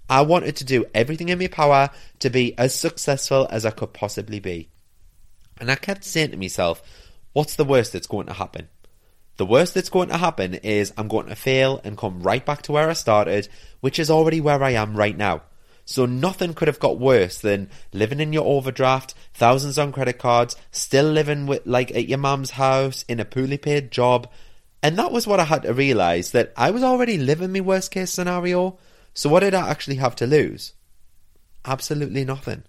I 0.09 0.21
wanted 0.21 0.57
to 0.57 0.63
do 0.65 0.85
everything 0.93 1.29
in 1.29 1.39
my 1.39 1.47
power 1.47 1.89
to 2.19 2.29
be 2.29 2.57
as 2.57 2.75
successful 2.75 3.47
as 3.49 3.65
I 3.65 3.71
could 3.71 3.93
possibly 3.93 4.39
be. 4.39 4.69
And 5.59 5.71
I 5.71 5.75
kept 5.75 6.03
saying 6.03 6.31
to 6.31 6.37
myself, 6.37 6.81
what's 7.33 7.55
the 7.55 7.63
worst 7.63 7.93
that's 7.93 8.07
going 8.07 8.27
to 8.27 8.33
happen? 8.33 8.69
The 9.37 9.45
worst 9.45 9.73
that's 9.73 9.89
going 9.89 10.09
to 10.09 10.17
happen 10.17 10.53
is 10.55 10.93
I'm 10.97 11.07
going 11.07 11.27
to 11.27 11.35
fail 11.35 11.81
and 11.83 11.97
come 11.97 12.21
right 12.21 12.45
back 12.45 12.61
to 12.63 12.71
where 12.71 12.89
I 12.89 12.93
started, 12.93 13.49
which 13.79 13.99
is 13.99 14.09
already 14.09 14.41
where 14.41 14.61
I 14.63 14.71
am 14.71 14.95
right 14.95 15.17
now. 15.17 15.41
So 15.85 16.07
nothing 16.07 16.55
could 16.55 16.67
have 16.67 16.79
got 16.79 16.99
worse 16.99 17.39
than 17.39 17.69
living 17.93 18.19
in 18.19 18.33
your 18.33 18.45
overdraft, 18.45 19.13
thousands 19.35 19.77
on 19.77 19.91
credit 19.91 20.17
cards, 20.17 20.55
still 20.71 21.05
living 21.05 21.45
with 21.45 21.65
like 21.65 21.91
at 21.91 22.09
your 22.09 22.17
mum's 22.17 22.51
house 22.51 23.05
in 23.07 23.19
a 23.19 23.25
poorly 23.25 23.57
paid 23.57 23.91
job. 23.91 24.27
And 24.81 24.97
that 24.97 25.11
was 25.11 25.27
what 25.27 25.39
I 25.39 25.45
had 25.45 25.61
to 25.63 25.73
realise 25.73 26.31
that 26.31 26.53
I 26.57 26.71
was 26.71 26.83
already 26.83 27.17
living 27.17 27.53
my 27.53 27.61
worst 27.61 27.91
case 27.91 28.11
scenario. 28.11 28.79
So 29.13 29.29
what 29.29 29.41
did 29.41 29.53
I 29.53 29.69
actually 29.69 29.97
have 29.97 30.15
to 30.17 30.27
lose? 30.27 30.73
Absolutely 31.63 32.25
nothing. 32.25 32.63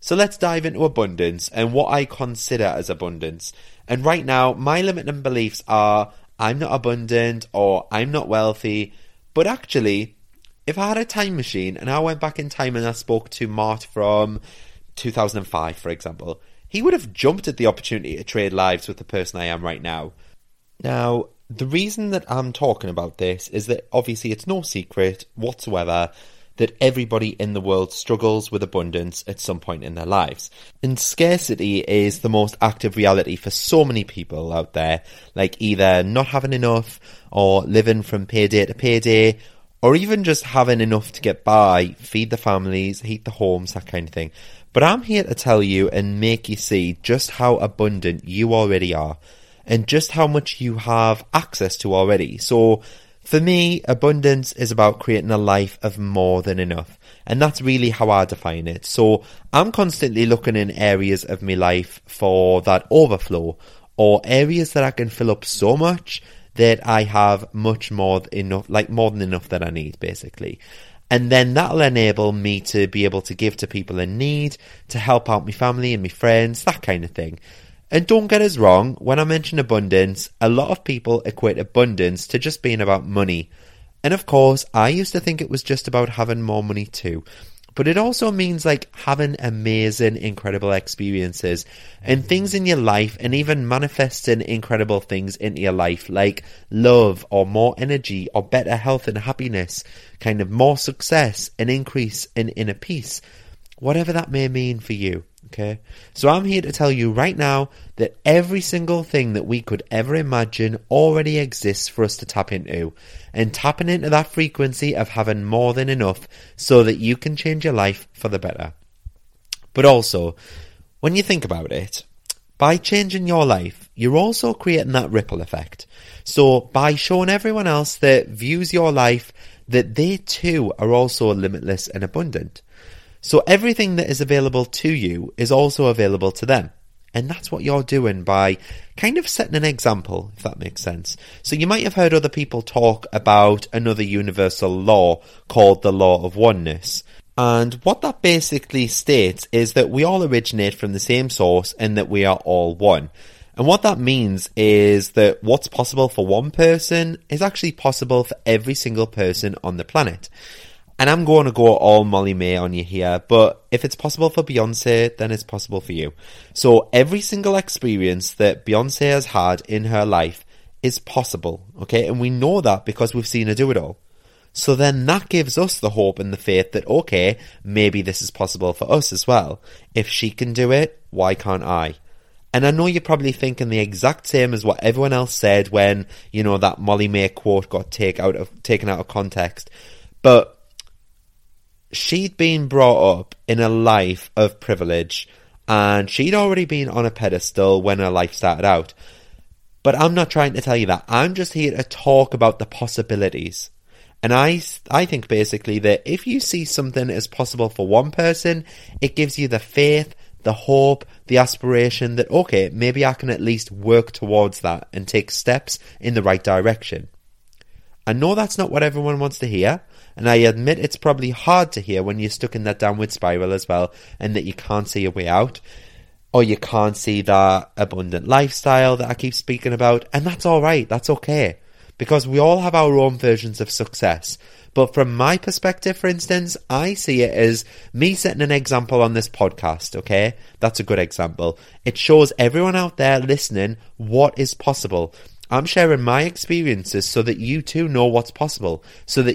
So 0.00 0.16
let's 0.16 0.38
dive 0.38 0.64
into 0.64 0.84
abundance 0.84 1.50
and 1.50 1.74
what 1.74 1.92
I 1.92 2.06
consider 2.06 2.64
as 2.64 2.88
abundance. 2.88 3.52
And 3.86 4.04
right 4.04 4.24
now, 4.24 4.54
my 4.54 4.80
limiting 4.80 5.20
beliefs 5.20 5.62
are 5.68 6.12
I'm 6.38 6.58
not 6.58 6.72
abundant 6.72 7.48
or 7.52 7.86
I'm 7.92 8.10
not 8.10 8.28
wealthy 8.28 8.94
But 9.34 9.46
actually, 9.46 10.16
if 10.70 10.78
I 10.78 10.88
had 10.88 10.98
a 10.98 11.04
time 11.04 11.34
machine 11.36 11.76
and 11.76 11.90
I 11.90 11.98
went 11.98 12.20
back 12.20 12.38
in 12.38 12.48
time 12.48 12.76
and 12.76 12.86
I 12.86 12.92
spoke 12.92 13.28
to 13.30 13.48
Mart 13.48 13.88
from 13.92 14.40
2005, 14.94 15.76
for 15.76 15.90
example, 15.90 16.40
he 16.68 16.80
would 16.80 16.92
have 16.92 17.12
jumped 17.12 17.48
at 17.48 17.56
the 17.56 17.66
opportunity 17.66 18.16
to 18.16 18.22
trade 18.22 18.52
lives 18.52 18.86
with 18.86 18.96
the 18.96 19.04
person 19.04 19.40
I 19.40 19.46
am 19.46 19.62
right 19.62 19.82
now. 19.82 20.12
Now, 20.82 21.26
the 21.50 21.66
reason 21.66 22.10
that 22.10 22.24
I'm 22.30 22.52
talking 22.52 22.88
about 22.88 23.18
this 23.18 23.48
is 23.48 23.66
that 23.66 23.88
obviously 23.92 24.30
it's 24.30 24.46
no 24.46 24.62
secret 24.62 25.26
whatsoever 25.34 26.12
that 26.56 26.76
everybody 26.80 27.30
in 27.30 27.52
the 27.52 27.60
world 27.60 27.92
struggles 27.92 28.52
with 28.52 28.62
abundance 28.62 29.24
at 29.26 29.40
some 29.40 29.58
point 29.58 29.82
in 29.82 29.96
their 29.96 30.06
lives. 30.06 30.50
And 30.84 31.00
scarcity 31.00 31.80
is 31.80 32.20
the 32.20 32.28
most 32.28 32.56
active 32.60 32.96
reality 32.96 33.34
for 33.34 33.50
so 33.50 33.84
many 33.84 34.04
people 34.04 34.52
out 34.52 34.74
there, 34.74 35.02
like 35.34 35.56
either 35.58 36.04
not 36.04 36.28
having 36.28 36.52
enough 36.52 37.00
or 37.32 37.62
living 37.62 38.02
from 38.02 38.26
payday 38.26 38.66
to 38.66 38.74
payday 38.74 39.38
or 39.82 39.96
even 39.96 40.24
just 40.24 40.44
having 40.44 40.80
enough 40.80 41.12
to 41.12 41.20
get 41.20 41.44
by, 41.44 41.88
feed 41.98 42.30
the 42.30 42.36
families, 42.36 43.00
heat 43.00 43.24
the 43.24 43.30
homes, 43.30 43.72
that 43.72 43.86
kind 43.86 44.08
of 44.08 44.14
thing. 44.14 44.30
But 44.72 44.82
I'm 44.82 45.02
here 45.02 45.24
to 45.24 45.34
tell 45.34 45.62
you 45.62 45.88
and 45.88 46.20
make 46.20 46.48
you 46.48 46.56
see 46.56 46.98
just 47.02 47.32
how 47.32 47.56
abundant 47.56 48.28
you 48.28 48.54
already 48.54 48.94
are 48.94 49.18
and 49.66 49.86
just 49.86 50.12
how 50.12 50.26
much 50.26 50.60
you 50.60 50.76
have 50.76 51.24
access 51.32 51.76
to 51.78 51.94
already. 51.94 52.38
So, 52.38 52.82
for 53.24 53.40
me, 53.40 53.80
abundance 53.86 54.52
is 54.52 54.72
about 54.72 54.98
creating 54.98 55.30
a 55.30 55.38
life 55.38 55.78
of 55.82 55.98
more 55.98 56.42
than 56.42 56.58
enough. 56.58 56.98
And 57.26 57.40
that's 57.40 57.62
really 57.62 57.90
how 57.90 58.10
I 58.10 58.24
define 58.24 58.66
it. 58.66 58.84
So 58.84 59.22
I'm 59.52 59.70
constantly 59.70 60.26
looking 60.26 60.56
in 60.56 60.70
areas 60.72 61.24
of 61.24 61.42
my 61.42 61.54
life 61.54 62.00
for 62.06 62.60
that 62.62 62.86
overflow 62.90 63.56
or 63.96 64.20
areas 64.24 64.72
that 64.72 64.82
I 64.82 64.90
can 64.90 65.10
fill 65.10 65.30
up 65.30 65.44
so 65.44 65.76
much 65.76 66.22
that 66.54 66.86
I 66.86 67.04
have 67.04 67.52
much 67.54 67.90
more 67.90 68.22
enough, 68.32 68.68
like 68.68 68.90
more 68.90 69.10
than 69.10 69.22
enough 69.22 69.48
that 69.50 69.66
I 69.66 69.70
need, 69.70 69.98
basically. 70.00 70.58
And 71.10 71.30
then 71.30 71.54
that'll 71.54 71.80
enable 71.80 72.32
me 72.32 72.60
to 72.62 72.86
be 72.86 73.04
able 73.04 73.22
to 73.22 73.34
give 73.34 73.56
to 73.58 73.66
people 73.66 73.98
in 73.98 74.16
need, 74.16 74.56
to 74.88 74.98
help 74.98 75.28
out 75.28 75.44
my 75.44 75.52
family 75.52 75.92
and 75.92 76.02
my 76.02 76.08
friends, 76.08 76.62
that 76.64 76.82
kind 76.82 77.04
of 77.04 77.10
thing. 77.10 77.40
And 77.90 78.06
don't 78.06 78.28
get 78.28 78.42
us 78.42 78.56
wrong, 78.56 78.94
when 78.94 79.18
I 79.18 79.24
mention 79.24 79.58
abundance, 79.58 80.30
a 80.40 80.48
lot 80.48 80.70
of 80.70 80.84
people 80.84 81.22
equate 81.22 81.58
abundance 81.58 82.28
to 82.28 82.38
just 82.38 82.62
being 82.62 82.80
about 82.80 83.04
money. 83.04 83.50
And 84.04 84.14
of 84.14 84.26
course, 84.26 84.64
I 84.72 84.90
used 84.90 85.12
to 85.12 85.20
think 85.20 85.40
it 85.40 85.50
was 85.50 85.64
just 85.64 85.88
about 85.88 86.10
having 86.10 86.42
more 86.42 86.62
money 86.62 86.86
too. 86.86 87.24
But 87.74 87.88
it 87.88 87.96
also 87.96 88.30
means 88.30 88.64
like 88.64 88.94
having 88.94 89.36
amazing, 89.38 90.16
incredible 90.16 90.72
experiences 90.72 91.64
and 92.02 92.24
things 92.24 92.54
in 92.54 92.66
your 92.66 92.76
life 92.76 93.16
and 93.20 93.34
even 93.34 93.68
manifesting 93.68 94.40
incredible 94.40 95.00
things 95.00 95.36
into 95.36 95.62
your 95.62 95.72
life 95.72 96.08
like 96.08 96.44
love 96.70 97.24
or 97.30 97.46
more 97.46 97.74
energy 97.78 98.28
or 98.34 98.42
better 98.42 98.76
health 98.76 99.08
and 99.08 99.18
happiness, 99.18 99.84
kind 100.18 100.40
of 100.40 100.50
more 100.50 100.76
success, 100.76 101.50
an 101.58 101.68
increase 101.68 102.26
in 102.34 102.48
inner 102.50 102.74
peace, 102.74 103.20
whatever 103.78 104.12
that 104.12 104.30
may 104.30 104.48
mean 104.48 104.80
for 104.80 104.92
you. 104.92 105.24
Okay? 105.52 105.80
So 106.14 106.28
I'm 106.28 106.44
here 106.44 106.62
to 106.62 106.72
tell 106.72 106.92
you 106.92 107.12
right 107.12 107.36
now 107.36 107.70
that 107.96 108.16
every 108.24 108.60
single 108.60 109.02
thing 109.02 109.32
that 109.32 109.46
we 109.46 109.60
could 109.60 109.82
ever 109.90 110.14
imagine 110.14 110.78
already 110.90 111.38
exists 111.38 111.88
for 111.88 112.04
us 112.04 112.16
to 112.18 112.26
tap 112.26 112.52
into. 112.52 112.92
And 113.32 113.52
tapping 113.52 113.88
into 113.88 114.10
that 114.10 114.28
frequency 114.28 114.94
of 114.96 115.08
having 115.08 115.44
more 115.44 115.74
than 115.74 115.88
enough 115.88 116.28
so 116.56 116.82
that 116.84 116.98
you 116.98 117.16
can 117.16 117.36
change 117.36 117.64
your 117.64 117.74
life 117.74 118.08
for 118.12 118.28
the 118.28 118.38
better. 118.38 118.74
But 119.74 119.84
also, 119.84 120.36
when 121.00 121.16
you 121.16 121.22
think 121.22 121.44
about 121.44 121.72
it, 121.72 122.04
by 122.58 122.76
changing 122.76 123.26
your 123.26 123.46
life, 123.46 123.88
you're 123.94 124.16
also 124.16 124.52
creating 124.52 124.92
that 124.92 125.10
ripple 125.10 125.40
effect. 125.40 125.86
So 126.24 126.60
by 126.60 126.94
showing 126.94 127.30
everyone 127.30 127.66
else 127.66 127.96
that 127.96 128.28
views 128.28 128.72
your 128.72 128.92
life 128.92 129.32
that 129.66 129.94
they 129.94 130.18
too 130.18 130.72
are 130.78 130.92
also 130.92 131.32
limitless 131.32 131.88
and 131.88 132.04
abundant. 132.04 132.60
So 133.20 133.42
everything 133.46 133.96
that 133.96 134.08
is 134.08 134.20
available 134.20 134.64
to 134.64 134.90
you 134.90 135.32
is 135.36 135.52
also 135.52 135.86
available 135.86 136.32
to 136.32 136.46
them. 136.46 136.70
And 137.12 137.28
that's 137.28 137.50
what 137.50 137.64
you're 137.64 137.82
doing 137.82 138.22
by 138.22 138.58
kind 138.96 139.18
of 139.18 139.28
setting 139.28 139.56
an 139.56 139.64
example, 139.64 140.30
if 140.36 140.44
that 140.44 140.60
makes 140.60 140.80
sense. 140.80 141.16
So 141.42 141.56
you 141.56 141.66
might 141.66 141.82
have 141.82 141.94
heard 141.94 142.14
other 142.14 142.28
people 142.28 142.62
talk 142.62 143.06
about 143.12 143.66
another 143.72 144.02
universal 144.02 144.70
law 144.70 145.20
called 145.48 145.82
the 145.82 145.92
law 145.92 146.24
of 146.24 146.36
oneness. 146.36 147.02
And 147.36 147.74
what 147.82 148.02
that 148.02 148.22
basically 148.22 148.86
states 148.86 149.48
is 149.50 149.72
that 149.72 149.90
we 149.90 150.04
all 150.04 150.22
originate 150.22 150.74
from 150.74 150.92
the 150.92 151.00
same 151.00 151.30
source 151.30 151.72
and 151.78 151.96
that 151.96 152.08
we 152.08 152.24
are 152.24 152.40
all 152.44 152.76
one. 152.76 153.10
And 153.56 153.66
what 153.66 153.82
that 153.82 153.98
means 153.98 154.48
is 154.56 155.10
that 155.12 155.42
what's 155.42 155.68
possible 155.68 156.08
for 156.08 156.26
one 156.26 156.50
person 156.50 157.18
is 157.28 157.42
actually 157.42 157.72
possible 157.72 158.24
for 158.24 158.36
every 158.46 158.74
single 158.74 159.06
person 159.06 159.56
on 159.64 159.78
the 159.78 159.84
planet. 159.84 160.28
And 161.00 161.08
I'm 161.08 161.24
going 161.24 161.46
to 161.46 161.52
go 161.52 161.76
all 161.76 162.04
Molly-Mae 162.04 162.58
on 162.58 162.74
you 162.74 162.84
here, 162.84 163.22
but 163.26 163.64
if 163.70 163.86
it's 163.86 163.94
possible 163.94 164.28
for 164.28 164.42
Beyonce, 164.42 165.16
then 165.16 165.30
it's 165.30 165.42
possible 165.42 165.80
for 165.80 165.94
you. 165.94 166.12
So 166.52 166.90
every 166.92 167.22
single 167.22 167.56
experience 167.56 168.34
that 168.34 168.66
Beyonce 168.66 169.10
has 169.10 169.24
had 169.24 169.62
in 169.62 169.86
her 169.86 170.04
life 170.04 170.44
is 170.82 170.98
possible, 170.98 171.66
okay? 171.80 172.06
And 172.06 172.20
we 172.20 172.28
know 172.28 172.60
that 172.60 172.84
because 172.84 173.14
we've 173.14 173.26
seen 173.26 173.46
her 173.46 173.54
do 173.54 173.70
it 173.70 173.78
all. 173.78 173.96
So 174.52 174.74
then 174.74 175.06
that 175.06 175.30
gives 175.30 175.56
us 175.56 175.80
the 175.80 175.88
hope 175.88 176.18
and 176.18 176.34
the 176.34 176.36
faith 176.36 176.72
that, 176.72 176.86
okay, 176.86 177.38
maybe 177.64 178.02
this 178.02 178.20
is 178.20 178.30
possible 178.30 178.74
for 178.74 178.92
us 178.92 179.10
as 179.10 179.26
well. 179.26 179.62
If 179.94 180.06
she 180.06 180.30
can 180.30 180.52
do 180.52 180.70
it, 180.70 181.02
why 181.08 181.34
can't 181.34 181.64
I? 181.64 181.94
And 182.52 182.66
I 182.66 182.72
know 182.72 182.84
you're 182.84 183.00
probably 183.00 183.32
thinking 183.32 183.70
the 183.70 183.78
exact 183.78 184.26
same 184.26 184.52
as 184.52 184.66
what 184.66 184.84
everyone 184.84 185.14
else 185.14 185.34
said 185.34 185.70
when, 185.70 186.06
you 186.30 186.42
know, 186.42 186.58
that 186.58 186.78
Molly-Mae 186.78 187.30
quote 187.30 187.70
got 187.70 187.90
take 187.90 188.20
out 188.20 188.36
of, 188.36 188.62
taken 188.62 188.90
out 188.90 189.00
of 189.00 189.08
context. 189.08 189.70
But 190.20 190.58
she'd 191.92 192.36
been 192.36 192.68
brought 192.68 193.20
up 193.20 193.34
in 193.48 193.60
a 193.60 193.68
life 193.68 194.30
of 194.36 194.60
privilege 194.60 195.28
and 195.66 196.10
she'd 196.10 196.34
already 196.34 196.64
been 196.64 196.88
on 196.88 197.06
a 197.06 197.10
pedestal 197.10 197.82
when 197.82 197.98
her 197.98 198.10
life 198.10 198.34
started 198.34 198.64
out. 198.64 198.94
But 199.82 199.94
I'm 199.94 200.14
not 200.14 200.30
trying 200.30 200.54
to 200.54 200.60
tell 200.60 200.76
you 200.76 200.86
that. 200.86 201.04
I'm 201.08 201.34
just 201.34 201.52
here 201.52 201.76
to 201.76 201.82
talk 201.82 202.34
about 202.34 202.58
the 202.58 202.66
possibilities. 202.66 203.70
And 204.22 204.34
I, 204.34 204.60
I 204.90 205.06
think 205.06 205.28
basically 205.28 205.78
that 205.80 206.02
if 206.04 206.26
you 206.26 206.40
see 206.40 206.64
something 206.64 207.08
as 207.08 207.26
possible 207.26 207.70
for 207.70 207.86
one 207.86 208.10
person, 208.10 208.64
it 209.00 209.16
gives 209.16 209.38
you 209.38 209.48
the 209.48 209.58
faith, 209.58 210.14
the 210.42 210.52
hope, 210.52 211.06
the 211.28 211.38
aspiration 211.38 212.16
that, 212.16 212.30
okay, 212.30 212.70
maybe 212.72 213.06
I 213.06 213.14
can 213.14 213.30
at 213.30 213.40
least 213.40 213.70
work 213.70 214.12
towards 214.12 214.60
that 214.60 214.88
and 214.92 215.08
take 215.08 215.30
steps 215.30 215.78
in 216.00 216.14
the 216.14 216.22
right 216.22 216.42
direction. 216.42 217.08
I 218.06 218.12
know 218.12 218.34
that's 218.34 218.58
not 218.58 218.70
what 218.70 218.82
everyone 218.82 219.18
wants 219.18 219.38
to 219.38 219.46
hear, 219.46 219.82
and 220.16 220.28
I 220.28 220.36
admit 220.36 220.78
it's 220.78 220.96
probably 220.96 221.30
hard 221.30 221.72
to 221.72 221.80
hear 221.80 222.02
when 222.02 222.18
you're 222.18 222.30
stuck 222.30 222.54
in 222.54 222.64
that 222.64 222.78
downward 222.78 223.12
spiral 223.12 223.52
as 223.52 223.68
well 223.68 223.92
and 224.18 224.34
that 224.36 224.44
you 224.44 224.52
can't 224.52 224.88
see 224.88 225.04
a 225.04 225.10
way 225.10 225.28
out. 225.28 225.60
Or 226.32 226.44
you 226.44 226.56
can't 226.56 226.96
see 226.96 227.22
that 227.22 227.72
abundant 227.76 228.28
lifestyle 228.28 228.96
that 228.98 229.10
I 229.10 229.14
keep 229.14 229.34
speaking 229.34 229.72
about. 229.72 230.04
And 230.12 230.24
that's 230.24 230.46
alright, 230.46 230.88
that's 230.88 231.10
okay. 231.10 231.58
Because 231.98 232.28
we 232.28 232.38
all 232.38 232.60
have 232.60 232.74
our 232.74 232.96
own 232.98 233.18
versions 233.18 233.60
of 233.60 233.68
success. 233.68 234.38
But 234.72 234.94
from 234.94 235.16
my 235.16 235.36
perspective, 235.36 235.96
for 235.96 236.06
instance, 236.06 236.56
I 236.68 236.94
see 236.94 237.22
it 237.22 237.34
as 237.34 237.64
me 237.92 238.14
setting 238.14 238.42
an 238.42 238.52
example 238.52 239.02
on 239.02 239.14
this 239.14 239.28
podcast, 239.28 239.96
okay? 239.96 240.34
That's 240.60 240.78
a 240.78 240.84
good 240.84 241.00
example. 241.00 241.58
It 241.84 241.98
shows 241.98 242.32
everyone 242.38 242.76
out 242.76 242.96
there 242.96 243.18
listening 243.18 243.78
what 243.96 244.38
is 244.38 244.54
possible. 244.54 245.12
I'm 245.50 245.66
sharing 245.66 246.02
my 246.02 246.22
experiences 246.22 247.08
so 247.08 247.22
that 247.22 247.38
you 247.38 247.60
too 247.60 247.88
know 247.88 248.06
what's 248.06 248.30
possible, 248.30 248.84
so 249.04 249.22
that 249.24 249.34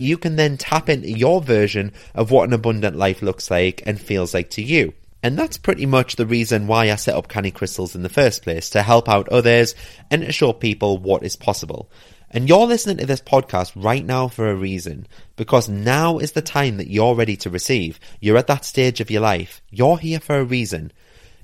You 0.00 0.18
can 0.18 0.36
then 0.36 0.56
tap 0.56 0.88
into 0.88 1.10
your 1.10 1.40
version 1.40 1.92
of 2.14 2.30
what 2.30 2.48
an 2.48 2.54
abundant 2.54 2.96
life 2.96 3.22
looks 3.22 3.50
like 3.50 3.82
and 3.86 4.00
feels 4.00 4.34
like 4.34 4.50
to 4.50 4.62
you. 4.62 4.94
And 5.22 5.36
that's 5.36 5.58
pretty 5.58 5.84
much 5.84 6.16
the 6.16 6.26
reason 6.26 6.68
why 6.68 6.90
I 6.90 6.94
set 6.96 7.16
up 7.16 7.28
Canny 7.28 7.50
Crystals 7.50 7.96
in 7.96 8.02
the 8.02 8.08
first 8.08 8.42
place, 8.42 8.70
to 8.70 8.82
help 8.82 9.08
out 9.08 9.28
others 9.28 9.74
and 10.10 10.22
to 10.22 10.30
show 10.30 10.52
people 10.52 10.98
what 10.98 11.24
is 11.24 11.34
possible. 11.34 11.90
And 12.30 12.48
you're 12.48 12.66
listening 12.66 12.98
to 12.98 13.06
this 13.06 13.22
podcast 13.22 13.72
right 13.74 14.04
now 14.04 14.28
for 14.28 14.48
a 14.48 14.54
reason, 14.54 15.06
because 15.36 15.68
now 15.68 16.18
is 16.18 16.32
the 16.32 16.42
time 16.42 16.76
that 16.76 16.90
you're 16.90 17.14
ready 17.14 17.36
to 17.38 17.50
receive. 17.50 17.98
You're 18.20 18.36
at 18.36 18.46
that 18.48 18.64
stage 18.64 19.00
of 19.00 19.10
your 19.10 19.22
life. 19.22 19.62
You're 19.70 19.98
here 19.98 20.20
for 20.20 20.38
a 20.38 20.44
reason. 20.44 20.92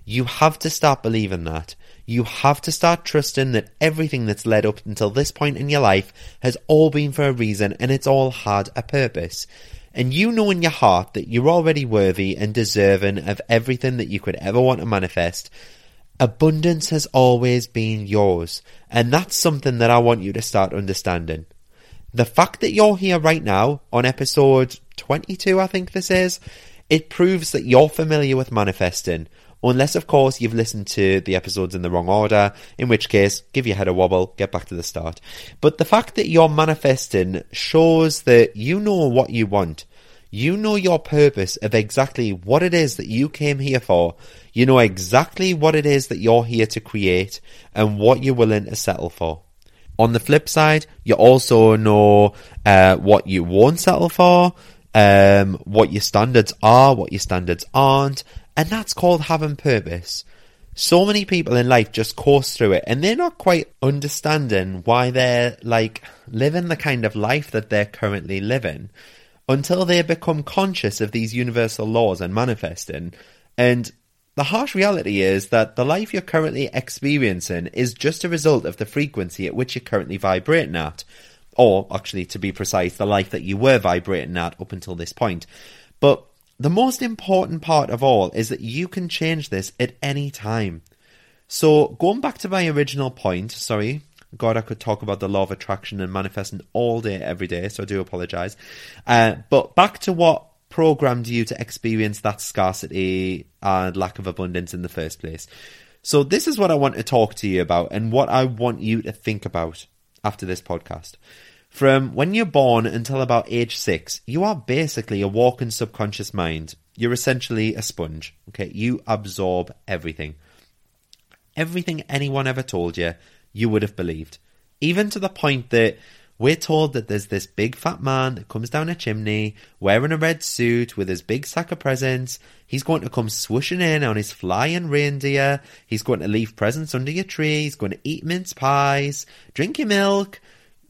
You 0.04 0.24
have 0.24 0.58
to 0.60 0.70
start 0.70 1.02
believing 1.02 1.44
that. 1.44 1.74
You 2.06 2.24
have 2.24 2.60
to 2.62 2.72
start 2.72 3.04
trusting 3.04 3.52
that 3.52 3.70
everything 3.80 4.26
that's 4.26 4.44
led 4.44 4.66
up 4.66 4.80
until 4.84 5.08
this 5.08 5.30
point 5.30 5.56
in 5.56 5.70
your 5.70 5.80
life 5.80 6.12
has 6.40 6.58
all 6.66 6.90
been 6.90 7.12
for 7.12 7.24
a 7.24 7.32
reason 7.32 7.74
and 7.80 7.90
it's 7.90 8.06
all 8.06 8.30
had 8.30 8.68
a 8.76 8.82
purpose. 8.82 9.46
And 9.94 10.12
you 10.12 10.32
know 10.32 10.50
in 10.50 10.60
your 10.60 10.72
heart 10.72 11.14
that 11.14 11.28
you're 11.28 11.48
already 11.48 11.84
worthy 11.84 12.36
and 12.36 12.52
deserving 12.52 13.18
of 13.26 13.40
everything 13.48 13.96
that 13.96 14.08
you 14.08 14.20
could 14.20 14.34
ever 14.36 14.60
want 14.60 14.80
to 14.80 14.86
manifest. 14.86 15.48
Abundance 16.20 16.90
has 16.90 17.06
always 17.06 17.66
been 17.66 18.06
yours. 18.06 18.60
And 18.90 19.12
that's 19.12 19.36
something 19.36 19.78
that 19.78 19.90
I 19.90 19.98
want 19.98 20.22
you 20.22 20.32
to 20.34 20.42
start 20.42 20.74
understanding. 20.74 21.46
The 22.12 22.24
fact 22.24 22.60
that 22.60 22.72
you're 22.72 22.96
here 22.96 23.18
right 23.18 23.42
now 23.42 23.80
on 23.92 24.04
episode 24.04 24.78
22, 24.96 25.58
I 25.58 25.66
think 25.66 25.92
this 25.92 26.10
is, 26.10 26.40
it 26.90 27.08
proves 27.08 27.52
that 27.52 27.64
you're 27.64 27.88
familiar 27.88 28.36
with 28.36 28.52
manifesting. 28.52 29.28
Unless, 29.64 29.96
of 29.96 30.06
course, 30.06 30.42
you've 30.42 30.52
listened 30.52 30.86
to 30.88 31.22
the 31.22 31.36
episodes 31.36 31.74
in 31.74 31.80
the 31.80 31.90
wrong 31.90 32.08
order, 32.08 32.52
in 32.76 32.88
which 32.88 33.08
case, 33.08 33.42
give 33.54 33.66
your 33.66 33.76
head 33.76 33.88
a 33.88 33.94
wobble, 33.94 34.34
get 34.36 34.52
back 34.52 34.66
to 34.66 34.74
the 34.74 34.82
start. 34.82 35.22
But 35.62 35.78
the 35.78 35.86
fact 35.86 36.16
that 36.16 36.28
you're 36.28 36.50
manifesting 36.50 37.42
shows 37.50 38.24
that 38.24 38.56
you 38.56 38.78
know 38.78 39.08
what 39.08 39.30
you 39.30 39.46
want. 39.46 39.86
You 40.30 40.58
know 40.58 40.74
your 40.74 40.98
purpose 40.98 41.56
of 41.56 41.74
exactly 41.74 42.30
what 42.30 42.62
it 42.62 42.74
is 42.74 42.96
that 42.96 43.06
you 43.06 43.30
came 43.30 43.58
here 43.58 43.80
for. 43.80 44.16
You 44.52 44.66
know 44.66 44.80
exactly 44.80 45.54
what 45.54 45.74
it 45.74 45.86
is 45.86 46.08
that 46.08 46.18
you're 46.18 46.44
here 46.44 46.66
to 46.66 46.80
create 46.80 47.40
and 47.74 47.98
what 47.98 48.22
you're 48.22 48.34
willing 48.34 48.66
to 48.66 48.76
settle 48.76 49.08
for. 49.08 49.44
On 49.98 50.12
the 50.12 50.20
flip 50.20 50.48
side, 50.48 50.86
you 51.04 51.14
also 51.14 51.76
know 51.76 52.34
uh, 52.66 52.96
what 52.96 53.28
you 53.28 53.44
won't 53.44 53.80
settle 53.80 54.08
for, 54.08 54.52
um, 54.92 55.54
what 55.64 55.92
your 55.92 56.02
standards 56.02 56.52
are, 56.62 56.94
what 56.94 57.12
your 57.12 57.20
standards 57.20 57.64
aren't, 57.72 58.24
and 58.56 58.68
that's 58.68 58.94
called 58.94 59.22
having 59.22 59.56
purpose. 59.56 60.24
So 60.74 61.04
many 61.04 61.24
people 61.24 61.54
in 61.54 61.68
life 61.68 61.92
just 61.92 62.16
course 62.16 62.56
through 62.56 62.72
it 62.72 62.84
and 62.86 63.02
they're 63.02 63.14
not 63.14 63.38
quite 63.38 63.72
understanding 63.80 64.82
why 64.84 65.10
they're 65.10 65.56
like 65.62 66.02
living 66.26 66.66
the 66.66 66.76
kind 66.76 67.04
of 67.04 67.14
life 67.14 67.52
that 67.52 67.70
they're 67.70 67.84
currently 67.84 68.40
living 68.40 68.90
until 69.48 69.84
they 69.84 70.02
become 70.02 70.42
conscious 70.42 71.00
of 71.00 71.12
these 71.12 71.34
universal 71.34 71.86
laws 71.86 72.20
and 72.20 72.34
manifesting. 72.34 73.12
And 73.56 73.90
the 74.36 74.44
harsh 74.44 74.74
reality 74.74 75.20
is 75.20 75.48
that 75.48 75.76
the 75.76 75.84
life 75.84 76.12
you're 76.12 76.22
currently 76.22 76.68
experiencing 76.72 77.68
is 77.68 77.94
just 77.94 78.24
a 78.24 78.28
result 78.28 78.64
of 78.64 78.78
the 78.78 78.86
frequency 78.86 79.46
at 79.46 79.54
which 79.54 79.74
you're 79.74 79.84
currently 79.84 80.16
vibrating 80.16 80.76
at. 80.76 81.04
Or, 81.56 81.86
actually, 81.92 82.26
to 82.26 82.40
be 82.40 82.50
precise, 82.50 82.96
the 82.96 83.06
life 83.06 83.30
that 83.30 83.42
you 83.42 83.56
were 83.56 83.78
vibrating 83.78 84.36
at 84.36 84.60
up 84.60 84.72
until 84.72 84.96
this 84.96 85.12
point. 85.12 85.46
But 86.00 86.26
the 86.58 86.70
most 86.70 87.02
important 87.02 87.62
part 87.62 87.90
of 87.90 88.02
all 88.02 88.30
is 88.30 88.48
that 88.48 88.60
you 88.60 88.88
can 88.88 89.08
change 89.08 89.48
this 89.48 89.72
at 89.78 89.94
any 90.02 90.30
time. 90.30 90.82
So, 91.48 91.88
going 91.88 92.20
back 92.20 92.38
to 92.38 92.48
my 92.48 92.66
original 92.68 93.10
point, 93.10 93.52
sorry, 93.52 94.02
God, 94.36 94.56
I 94.56 94.62
could 94.62 94.80
talk 94.80 95.02
about 95.02 95.20
the 95.20 95.28
law 95.28 95.42
of 95.42 95.50
attraction 95.50 96.00
and 96.00 96.12
manifesting 96.12 96.60
all 96.72 97.00
day, 97.00 97.16
every 97.16 97.46
day, 97.46 97.68
so 97.68 97.82
I 97.82 97.86
do 97.86 98.00
apologize. 98.00 98.56
Uh, 99.06 99.36
but 99.50 99.74
back 99.74 99.98
to 100.00 100.12
what 100.12 100.46
programmed 100.68 101.28
you 101.28 101.44
to 101.44 101.60
experience 101.60 102.20
that 102.20 102.40
scarcity 102.40 103.46
and 103.62 103.96
lack 103.96 104.18
of 104.18 104.26
abundance 104.26 104.74
in 104.74 104.82
the 104.82 104.88
first 104.88 105.20
place. 105.20 105.46
So, 106.02 106.22
this 106.22 106.48
is 106.48 106.58
what 106.58 106.70
I 106.70 106.74
want 106.74 106.96
to 106.96 107.02
talk 107.02 107.34
to 107.36 107.48
you 107.48 107.62
about 107.62 107.88
and 107.92 108.12
what 108.12 108.28
I 108.28 108.44
want 108.44 108.80
you 108.80 109.02
to 109.02 109.12
think 109.12 109.44
about 109.44 109.86
after 110.24 110.46
this 110.46 110.62
podcast. 110.62 111.14
From 111.74 112.14
when 112.14 112.34
you're 112.34 112.46
born 112.46 112.86
until 112.86 113.20
about 113.20 113.50
age 113.50 113.76
six, 113.76 114.20
you 114.28 114.44
are 114.44 114.54
basically 114.54 115.22
a 115.22 115.26
walking 115.26 115.72
subconscious 115.72 116.32
mind. 116.32 116.76
You're 116.96 117.12
essentially 117.12 117.74
a 117.74 117.82
sponge. 117.82 118.32
Okay, 118.50 118.70
you 118.72 119.02
absorb 119.08 119.74
everything. 119.88 120.36
Everything 121.56 122.02
anyone 122.02 122.46
ever 122.46 122.62
told 122.62 122.96
you, 122.96 123.14
you 123.52 123.68
would 123.68 123.82
have 123.82 123.96
believed. 123.96 124.38
Even 124.80 125.10
to 125.10 125.18
the 125.18 125.28
point 125.28 125.70
that 125.70 125.98
we're 126.38 126.54
told 126.54 126.92
that 126.92 127.08
there's 127.08 127.26
this 127.26 127.48
big 127.48 127.74
fat 127.74 128.00
man 128.00 128.36
that 128.36 128.46
comes 128.46 128.70
down 128.70 128.88
a 128.88 128.94
chimney 128.94 129.56
wearing 129.80 130.12
a 130.12 130.16
red 130.16 130.44
suit 130.44 130.96
with 130.96 131.08
his 131.08 131.22
big 131.22 131.44
sack 131.44 131.72
of 131.72 131.80
presents. 131.80 132.38
He's 132.64 132.84
going 132.84 133.02
to 133.02 133.10
come 133.10 133.26
swooshing 133.26 133.80
in 133.80 134.04
on 134.04 134.14
his 134.14 134.30
flying 134.30 134.90
reindeer. 134.90 135.60
He's 135.88 136.04
going 136.04 136.20
to 136.20 136.28
leave 136.28 136.54
presents 136.54 136.94
under 136.94 137.10
your 137.10 137.24
tree. 137.24 137.62
He's 137.62 137.74
going 137.74 137.92
to 137.92 138.00
eat 138.04 138.22
mince 138.22 138.52
pies, 138.52 139.26
drink 139.54 139.80
your 139.80 139.88
milk, 139.88 140.40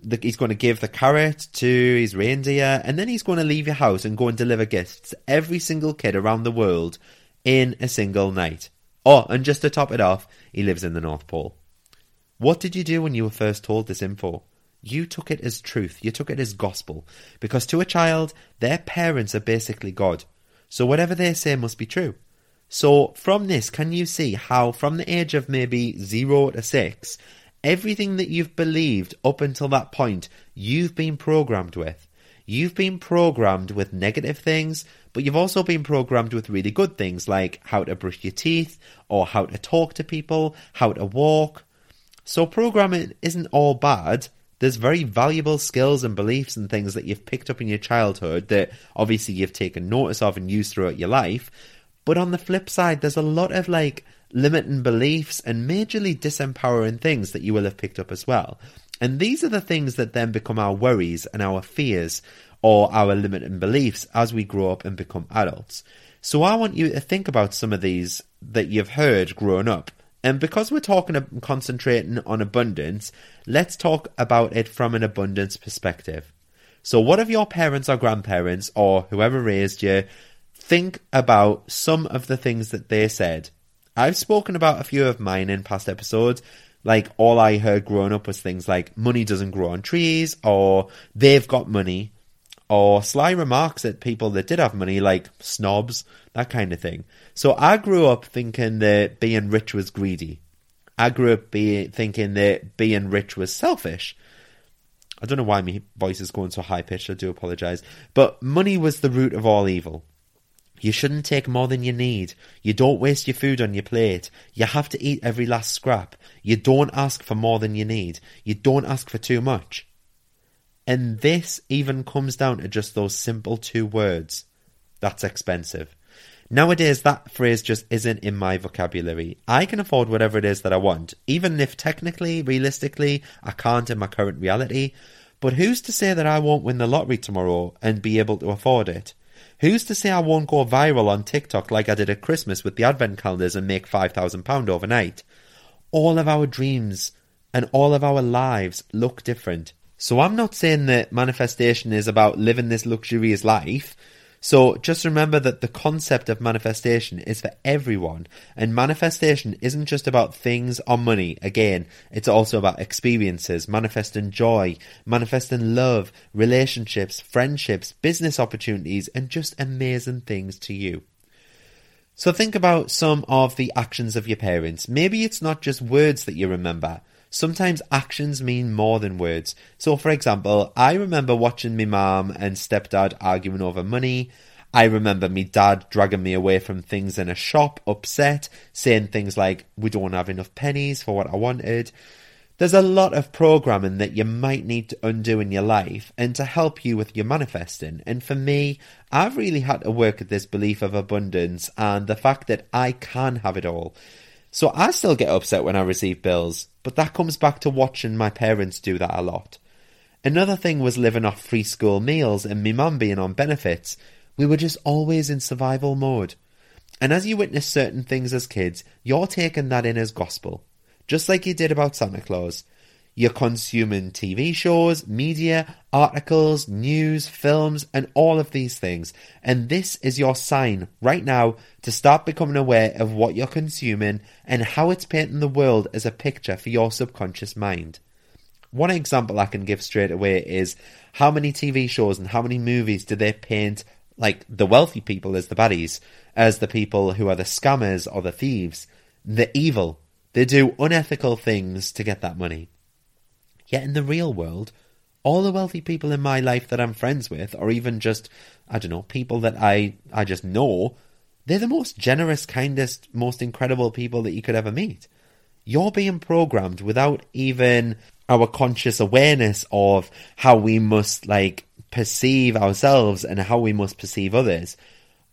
the, 0.04 0.18
he's 0.20 0.36
going 0.36 0.50
to 0.50 0.54
give 0.54 0.80
the 0.80 0.88
carrot 0.88 1.48
to 1.54 1.66
his 1.66 2.14
reindeer, 2.14 2.80
and 2.84 2.98
then 2.98 3.08
he's 3.08 3.22
going 3.22 3.38
to 3.38 3.44
leave 3.44 3.66
your 3.66 3.74
house 3.74 4.04
and 4.04 4.16
go 4.16 4.28
and 4.28 4.36
deliver 4.36 4.64
gifts 4.64 5.10
to 5.10 5.18
every 5.26 5.58
single 5.58 5.94
kid 5.94 6.14
around 6.14 6.42
the 6.42 6.52
world 6.52 6.98
in 7.44 7.76
a 7.80 7.88
single 7.88 8.30
night. 8.30 8.70
Oh, 9.06 9.26
and 9.28 9.44
just 9.44 9.62
to 9.62 9.70
top 9.70 9.92
it 9.92 10.00
off, 10.00 10.26
he 10.52 10.62
lives 10.62 10.84
in 10.84 10.94
the 10.94 11.00
North 11.00 11.26
Pole. 11.26 11.56
What 12.38 12.60
did 12.60 12.74
you 12.74 12.84
do 12.84 13.02
when 13.02 13.14
you 13.14 13.24
were 13.24 13.30
first 13.30 13.64
told 13.64 13.86
this 13.86 14.02
info? 14.02 14.42
You 14.82 15.06
took 15.06 15.30
it 15.30 15.40
as 15.40 15.60
truth, 15.60 15.98
you 16.02 16.10
took 16.10 16.30
it 16.30 16.40
as 16.40 16.52
gospel, 16.52 17.06
because 17.40 17.64
to 17.66 17.80
a 17.80 17.86
child, 17.86 18.34
their 18.60 18.78
parents 18.78 19.34
are 19.34 19.40
basically 19.40 19.92
God. 19.92 20.24
So 20.68 20.84
whatever 20.84 21.14
they 21.14 21.32
say 21.34 21.56
must 21.56 21.78
be 21.78 21.86
true. 21.86 22.14
So 22.68 23.14
from 23.16 23.46
this, 23.46 23.70
can 23.70 23.92
you 23.92 24.04
see 24.04 24.34
how 24.34 24.72
from 24.72 24.96
the 24.96 25.10
age 25.10 25.34
of 25.34 25.48
maybe 25.48 25.96
zero 25.98 26.50
to 26.50 26.62
six, 26.62 27.18
Everything 27.64 28.18
that 28.18 28.28
you've 28.28 28.54
believed 28.54 29.14
up 29.24 29.40
until 29.40 29.68
that 29.68 29.90
point, 29.90 30.28
you've 30.54 30.94
been 30.94 31.16
programmed 31.16 31.76
with. 31.76 32.06
You've 32.44 32.74
been 32.74 32.98
programmed 32.98 33.70
with 33.70 33.94
negative 33.94 34.36
things, 34.38 34.84
but 35.14 35.24
you've 35.24 35.34
also 35.34 35.62
been 35.62 35.82
programmed 35.82 36.34
with 36.34 36.50
really 36.50 36.70
good 36.70 36.98
things 36.98 37.26
like 37.26 37.60
how 37.64 37.82
to 37.82 37.96
brush 37.96 38.22
your 38.22 38.32
teeth, 38.32 38.78
or 39.08 39.24
how 39.24 39.46
to 39.46 39.56
talk 39.56 39.94
to 39.94 40.04
people, 40.04 40.54
how 40.74 40.92
to 40.92 41.06
walk. 41.06 41.64
So, 42.26 42.44
programming 42.44 43.14
isn't 43.22 43.46
all 43.50 43.72
bad. 43.72 44.28
There's 44.58 44.76
very 44.76 45.02
valuable 45.02 45.56
skills 45.56 46.04
and 46.04 46.14
beliefs 46.14 46.58
and 46.58 46.68
things 46.68 46.92
that 46.92 47.06
you've 47.06 47.24
picked 47.24 47.48
up 47.48 47.62
in 47.62 47.68
your 47.68 47.78
childhood 47.78 48.48
that 48.48 48.72
obviously 48.94 49.34
you've 49.34 49.54
taken 49.54 49.88
notice 49.88 50.20
of 50.20 50.36
and 50.36 50.50
used 50.50 50.74
throughout 50.74 50.98
your 50.98 51.08
life. 51.08 51.50
But 52.04 52.18
on 52.18 52.30
the 52.30 52.36
flip 52.36 52.68
side, 52.68 53.00
there's 53.00 53.16
a 53.16 53.22
lot 53.22 53.52
of 53.52 53.68
like 53.68 54.04
limiting 54.34 54.82
beliefs 54.82 55.40
and 55.40 55.68
majorly 55.68 56.18
disempowering 56.18 57.00
things 57.00 57.30
that 57.32 57.42
you 57.42 57.54
will 57.54 57.64
have 57.64 57.78
picked 57.78 57.98
up 57.98 58.12
as 58.12 58.26
well. 58.26 58.58
And 59.00 59.18
these 59.18 59.42
are 59.42 59.48
the 59.48 59.60
things 59.60 59.94
that 59.94 60.12
then 60.12 60.32
become 60.32 60.58
our 60.58 60.74
worries 60.74 61.24
and 61.26 61.40
our 61.40 61.62
fears 61.62 62.20
or 62.60 62.92
our 62.92 63.14
limiting 63.14 63.58
beliefs 63.58 64.06
as 64.12 64.34
we 64.34 64.44
grow 64.44 64.70
up 64.70 64.84
and 64.84 64.96
become 64.96 65.26
adults. 65.30 65.84
So 66.20 66.42
I 66.42 66.56
want 66.56 66.76
you 66.76 66.90
to 66.90 67.00
think 67.00 67.28
about 67.28 67.54
some 67.54 67.72
of 67.72 67.80
these 67.80 68.22
that 68.42 68.68
you've 68.68 68.90
heard 68.90 69.36
growing 69.36 69.68
up. 69.68 69.90
And 70.22 70.40
because 70.40 70.72
we're 70.72 70.80
talking 70.80 71.16
and 71.16 71.42
concentrating 71.42 72.18
on 72.20 72.40
abundance, 72.40 73.12
let's 73.46 73.76
talk 73.76 74.08
about 74.16 74.56
it 74.56 74.66
from 74.66 74.94
an 74.94 75.02
abundance 75.02 75.58
perspective. 75.58 76.32
So, 76.82 76.98
what 76.98 77.20
if 77.20 77.28
your 77.28 77.46
parents 77.46 77.90
or 77.90 77.98
grandparents 77.98 78.70
or 78.74 79.02
whoever 79.10 79.42
raised 79.42 79.82
you 79.82 80.04
think 80.54 81.00
about 81.12 81.70
some 81.70 82.06
of 82.06 82.26
the 82.26 82.38
things 82.38 82.70
that 82.70 82.88
they 82.88 83.06
said 83.08 83.50
I've 83.96 84.16
spoken 84.16 84.56
about 84.56 84.80
a 84.80 84.84
few 84.84 85.06
of 85.06 85.20
mine 85.20 85.50
in 85.50 85.62
past 85.62 85.88
episodes. 85.88 86.42
Like 86.82 87.08
all 87.16 87.38
I 87.38 87.58
heard 87.58 87.84
growing 87.84 88.12
up 88.12 88.26
was 88.26 88.40
things 88.40 88.68
like 88.68 88.96
money 88.96 89.24
doesn't 89.24 89.52
grow 89.52 89.70
on 89.70 89.82
trees, 89.82 90.36
or 90.44 90.88
they've 91.14 91.46
got 91.46 91.68
money, 91.68 92.12
or 92.68 93.02
sly 93.02 93.30
remarks 93.30 93.84
at 93.84 94.00
people 94.00 94.30
that 94.30 94.46
did 94.46 94.58
have 94.58 94.74
money, 94.74 95.00
like 95.00 95.28
snobs, 95.38 96.04
that 96.32 96.50
kind 96.50 96.72
of 96.72 96.80
thing. 96.80 97.04
So 97.34 97.54
I 97.56 97.76
grew 97.76 98.06
up 98.06 98.24
thinking 98.24 98.80
that 98.80 99.20
being 99.20 99.48
rich 99.48 99.72
was 99.72 99.90
greedy. 99.90 100.40
I 100.98 101.10
grew 101.10 101.32
up 101.32 101.50
be, 101.50 101.86
thinking 101.88 102.34
that 102.34 102.76
being 102.76 103.10
rich 103.10 103.36
was 103.36 103.52
selfish. 103.52 104.16
I 105.22 105.26
don't 105.26 105.38
know 105.38 105.44
why 105.44 105.62
my 105.62 105.80
voice 105.96 106.20
is 106.20 106.30
going 106.30 106.50
so 106.50 106.62
high 106.62 106.82
pitched. 106.82 107.08
I 107.08 107.14
do 107.14 107.30
apologize. 107.30 107.82
But 108.12 108.42
money 108.42 108.76
was 108.76 109.00
the 109.00 109.10
root 109.10 109.32
of 109.32 109.46
all 109.46 109.68
evil. 109.68 110.04
You 110.84 110.92
shouldn't 110.92 111.24
take 111.24 111.48
more 111.48 111.66
than 111.66 111.82
you 111.82 111.94
need. 111.94 112.34
You 112.60 112.74
don't 112.74 113.00
waste 113.00 113.26
your 113.26 113.32
food 113.32 113.62
on 113.62 113.72
your 113.72 113.82
plate. 113.82 114.30
You 114.52 114.66
have 114.66 114.90
to 114.90 115.02
eat 115.02 115.20
every 115.22 115.46
last 115.46 115.72
scrap. 115.72 116.14
You 116.42 116.56
don't 116.56 116.90
ask 116.92 117.22
for 117.22 117.34
more 117.34 117.58
than 117.58 117.74
you 117.74 117.86
need. 117.86 118.20
You 118.44 118.54
don't 118.54 118.84
ask 118.84 119.08
for 119.08 119.16
too 119.16 119.40
much. 119.40 119.88
And 120.86 121.20
this 121.20 121.58
even 121.70 122.04
comes 122.04 122.36
down 122.36 122.58
to 122.58 122.68
just 122.68 122.94
those 122.94 123.14
simple 123.16 123.56
two 123.56 123.86
words. 123.86 124.44
That's 125.00 125.24
expensive. 125.24 125.96
Nowadays, 126.50 127.00
that 127.00 127.30
phrase 127.32 127.62
just 127.62 127.86
isn't 127.88 128.18
in 128.18 128.36
my 128.36 128.58
vocabulary. 128.58 129.38
I 129.48 129.64
can 129.64 129.80
afford 129.80 130.10
whatever 130.10 130.36
it 130.36 130.44
is 130.44 130.60
that 130.60 130.74
I 130.74 130.76
want, 130.76 131.14
even 131.26 131.60
if 131.60 131.78
technically, 131.78 132.42
realistically, 132.42 133.22
I 133.42 133.52
can't 133.52 133.88
in 133.88 133.96
my 133.96 134.06
current 134.06 134.38
reality. 134.38 134.92
But 135.40 135.54
who's 135.54 135.80
to 135.80 135.92
say 135.92 136.12
that 136.12 136.26
I 136.26 136.40
won't 136.40 136.62
win 136.62 136.76
the 136.76 136.86
lottery 136.86 137.16
tomorrow 137.16 137.72
and 137.80 138.02
be 138.02 138.18
able 138.18 138.36
to 138.36 138.50
afford 138.50 138.90
it? 138.90 139.14
Who's 139.60 139.84
to 139.84 139.94
say 139.94 140.10
I 140.10 140.18
won't 140.18 140.48
go 140.48 140.64
viral 140.64 141.08
on 141.08 141.24
TikTok 141.24 141.70
like 141.70 141.88
I 141.88 141.94
did 141.94 142.10
at 142.10 142.20
Christmas 142.20 142.64
with 142.64 142.76
the 142.76 142.84
advent 142.84 143.18
calendars 143.18 143.56
and 143.56 143.66
make 143.66 143.88
£5,000 143.88 144.68
overnight? 144.68 145.22
All 145.90 146.18
of 146.18 146.28
our 146.28 146.46
dreams 146.46 147.12
and 147.52 147.68
all 147.72 147.94
of 147.94 148.02
our 148.02 148.20
lives 148.20 148.82
look 148.92 149.22
different. 149.22 149.72
So 149.96 150.20
I'm 150.20 150.36
not 150.36 150.54
saying 150.54 150.86
that 150.86 151.12
manifestation 151.12 151.92
is 151.92 152.08
about 152.08 152.36
living 152.36 152.68
this 152.68 152.84
luxurious 152.84 153.44
life. 153.44 153.96
So 154.44 154.76
just 154.76 155.06
remember 155.06 155.40
that 155.40 155.62
the 155.62 155.68
concept 155.68 156.28
of 156.28 156.38
manifestation 156.38 157.18
is 157.18 157.40
for 157.40 157.52
everyone. 157.64 158.26
And 158.54 158.74
manifestation 158.74 159.56
isn't 159.62 159.86
just 159.86 160.06
about 160.06 160.34
things 160.34 160.82
or 160.86 160.98
money. 160.98 161.38
Again, 161.40 161.86
it's 162.10 162.28
also 162.28 162.58
about 162.58 162.78
experiences, 162.78 163.68
manifesting 163.68 164.30
joy, 164.30 164.76
manifesting 165.06 165.74
love, 165.74 166.12
relationships, 166.34 167.20
friendships, 167.20 167.92
business 167.92 168.38
opportunities, 168.38 169.08
and 169.14 169.30
just 169.30 169.58
amazing 169.58 170.20
things 170.20 170.58
to 170.58 170.74
you. 170.74 171.04
So 172.14 172.30
think 172.30 172.54
about 172.54 172.90
some 172.90 173.24
of 173.26 173.56
the 173.56 173.72
actions 173.74 174.14
of 174.14 174.28
your 174.28 174.36
parents. 174.36 174.90
Maybe 174.90 175.24
it's 175.24 175.40
not 175.40 175.62
just 175.62 175.80
words 175.80 176.26
that 176.26 176.36
you 176.36 176.48
remember. 176.48 177.00
Sometimes 177.34 177.82
actions 177.90 178.40
mean 178.40 178.72
more 178.72 179.00
than 179.00 179.18
words. 179.18 179.56
So, 179.76 179.96
for 179.96 180.10
example, 180.10 180.72
I 180.76 180.92
remember 180.94 181.34
watching 181.34 181.76
my 181.76 181.84
mum 181.84 182.30
and 182.30 182.54
stepdad 182.54 183.14
arguing 183.20 183.60
over 183.60 183.82
money. 183.82 184.30
I 184.72 184.84
remember 184.84 185.28
me 185.28 185.42
dad 185.42 185.86
dragging 185.90 186.22
me 186.22 186.32
away 186.32 186.60
from 186.60 186.80
things 186.80 187.18
in 187.18 187.28
a 187.28 187.34
shop, 187.34 187.80
upset, 187.88 188.48
saying 188.72 189.08
things 189.08 189.36
like, 189.36 189.66
We 189.76 189.90
don't 189.90 190.12
have 190.12 190.28
enough 190.28 190.54
pennies 190.54 191.02
for 191.02 191.16
what 191.16 191.26
I 191.26 191.34
wanted. 191.34 191.90
There's 192.58 192.72
a 192.72 192.80
lot 192.80 193.14
of 193.14 193.32
programming 193.32 193.98
that 193.98 194.16
you 194.16 194.24
might 194.24 194.64
need 194.64 194.90
to 194.90 194.98
undo 195.02 195.40
in 195.40 195.50
your 195.50 195.62
life 195.62 196.12
and 196.16 196.36
to 196.36 196.44
help 196.44 196.84
you 196.84 196.96
with 196.96 197.16
your 197.16 197.24
manifesting. 197.24 198.00
And 198.06 198.22
for 198.22 198.36
me, 198.36 198.78
I've 199.10 199.36
really 199.36 199.58
had 199.58 199.80
to 199.80 199.90
work 199.90 200.20
at 200.20 200.28
this 200.28 200.46
belief 200.46 200.82
of 200.82 200.94
abundance 200.94 201.68
and 201.76 202.06
the 202.06 202.14
fact 202.14 202.46
that 202.46 202.68
I 202.72 202.92
can 202.92 203.34
have 203.36 203.56
it 203.56 203.66
all. 203.66 203.96
So 204.52 204.70
I 204.72 204.92
still 204.92 205.16
get 205.16 205.30
upset 205.30 205.64
when 205.64 205.74
I 205.74 205.82
receive 205.82 206.22
bills, 206.22 206.68
but 206.84 206.94
that 206.94 207.14
comes 207.14 207.36
back 207.36 207.58
to 207.60 207.70
watching 207.70 208.16
my 208.16 208.30
parents 208.30 208.78
do 208.78 208.96
that 208.98 209.18
a 209.18 209.22
lot. 209.22 209.58
Another 210.22 210.54
thing 210.54 210.78
was 210.78 210.96
living 210.96 211.24
off 211.24 211.42
free 211.42 211.64
school 211.64 211.98
meals 211.98 212.46
and 212.46 212.62
me 212.62 212.72
mum 212.72 212.98
being 212.98 213.18
on 213.18 213.32
benefits. 213.32 213.96
We 214.36 214.46
were 214.46 214.56
just 214.56 214.78
always 214.84 215.28
in 215.28 215.40
survival 215.40 215.96
mode. 215.96 216.36
And 217.00 217.12
as 217.12 217.26
you 217.26 217.36
witness 217.36 217.66
certain 217.66 218.04
things 218.04 218.32
as 218.32 218.46
kids, 218.46 218.84
you're 219.02 219.26
taking 219.26 219.68
that 219.70 219.84
in 219.84 219.98
as 219.98 220.12
gospel. 220.12 220.62
Just 221.08 221.28
like 221.28 221.44
you 221.44 221.54
did 221.54 221.72
about 221.72 221.96
Santa 221.96 222.20
Claus. 222.20 222.64
You're 223.16 223.30
consuming 223.30 224.10
TV 224.10 224.54
shows, 224.54 225.06
media, 225.06 225.76
articles, 225.92 226.66
news, 226.66 227.28
films, 227.28 227.86
and 227.94 228.10
all 228.14 228.40
of 228.40 228.50
these 228.50 228.78
things. 228.78 229.12
And 229.42 229.68
this 229.68 229.94
is 229.96 230.18
your 230.18 230.34
sign 230.34 230.88
right 231.00 231.24
now 231.24 231.56
to 231.82 231.92
start 231.92 232.26
becoming 232.26 232.56
aware 232.56 232.92
of 232.96 233.12
what 233.12 233.36
you're 233.36 233.46
consuming 233.46 234.20
and 234.44 234.62
how 234.62 234.90
it's 234.90 235.04
painting 235.04 235.38
the 235.38 235.46
world 235.46 235.86
as 235.94 236.04
a 236.04 236.10
picture 236.10 236.56
for 236.56 236.70
your 236.70 236.90
subconscious 236.90 237.54
mind. 237.54 238.00
One 238.72 238.90
example 238.90 239.38
I 239.38 239.46
can 239.46 239.64
give 239.64 239.82
straight 239.82 240.10
away 240.10 240.38
is 240.38 240.74
how 241.12 241.30
many 241.30 241.52
TV 241.52 241.88
shows 241.88 242.18
and 242.18 242.26
how 242.26 242.42
many 242.42 242.58
movies 242.58 243.04
do 243.04 243.14
they 243.14 243.32
paint 243.32 243.84
like 244.16 244.44
the 244.48 244.66
wealthy 244.66 245.00
people 245.00 245.36
as 245.36 245.46
the 245.46 245.54
baddies, 245.54 246.00
as 246.34 246.58
the 246.58 246.66
people 246.66 247.12
who 247.12 247.28
are 247.28 247.36
the 247.36 247.44
scammers 247.44 248.08
or 248.10 248.22
the 248.22 248.32
thieves, 248.32 248.88
the 249.24 249.56
evil. 249.56 250.00
They 250.32 250.44
do 250.44 250.74
unethical 250.80 251.36
things 251.36 251.92
to 251.92 252.02
get 252.02 252.20
that 252.22 252.36
money. 252.36 252.68
Yet 253.66 253.82
in 253.82 253.94
the 253.94 254.02
real 254.02 254.32
world, 254.32 254.72
all 255.22 255.42
the 255.42 255.52
wealthy 255.52 255.80
people 255.80 256.12
in 256.12 256.20
my 256.20 256.40
life 256.40 256.68
that 256.68 256.80
I'm 256.80 256.92
friends 256.92 257.30
with, 257.30 257.54
or 257.58 257.70
even 257.70 258.00
just, 258.00 258.28
I 258.68 258.78
don't 258.78 258.90
know, 258.90 259.02
people 259.02 259.40
that 259.40 259.56
I, 259.56 259.94
I 260.12 260.24
just 260.24 260.44
know, 260.44 260.96
they're 261.46 261.58
the 261.58 261.66
most 261.66 261.98
generous, 261.98 262.46
kindest, 262.46 263.08
most 263.12 263.42
incredible 263.42 263.90
people 263.90 264.22
that 264.22 264.32
you 264.32 264.42
could 264.42 264.54
ever 264.54 264.70
meet. 264.70 265.08
You're 265.64 265.90
being 265.90 266.18
programmed 266.18 266.82
without 266.82 267.24
even 267.32 267.96
our 268.28 268.46
conscious 268.46 269.00
awareness 269.00 269.64
of 269.72 270.10
how 270.36 270.56
we 270.56 270.78
must, 270.78 271.26
like, 271.26 271.66
perceive 271.90 272.56
ourselves 272.56 273.24
and 273.24 273.38
how 273.38 273.58
we 273.58 273.72
must 273.72 273.98
perceive 273.98 274.34
others. 274.34 274.76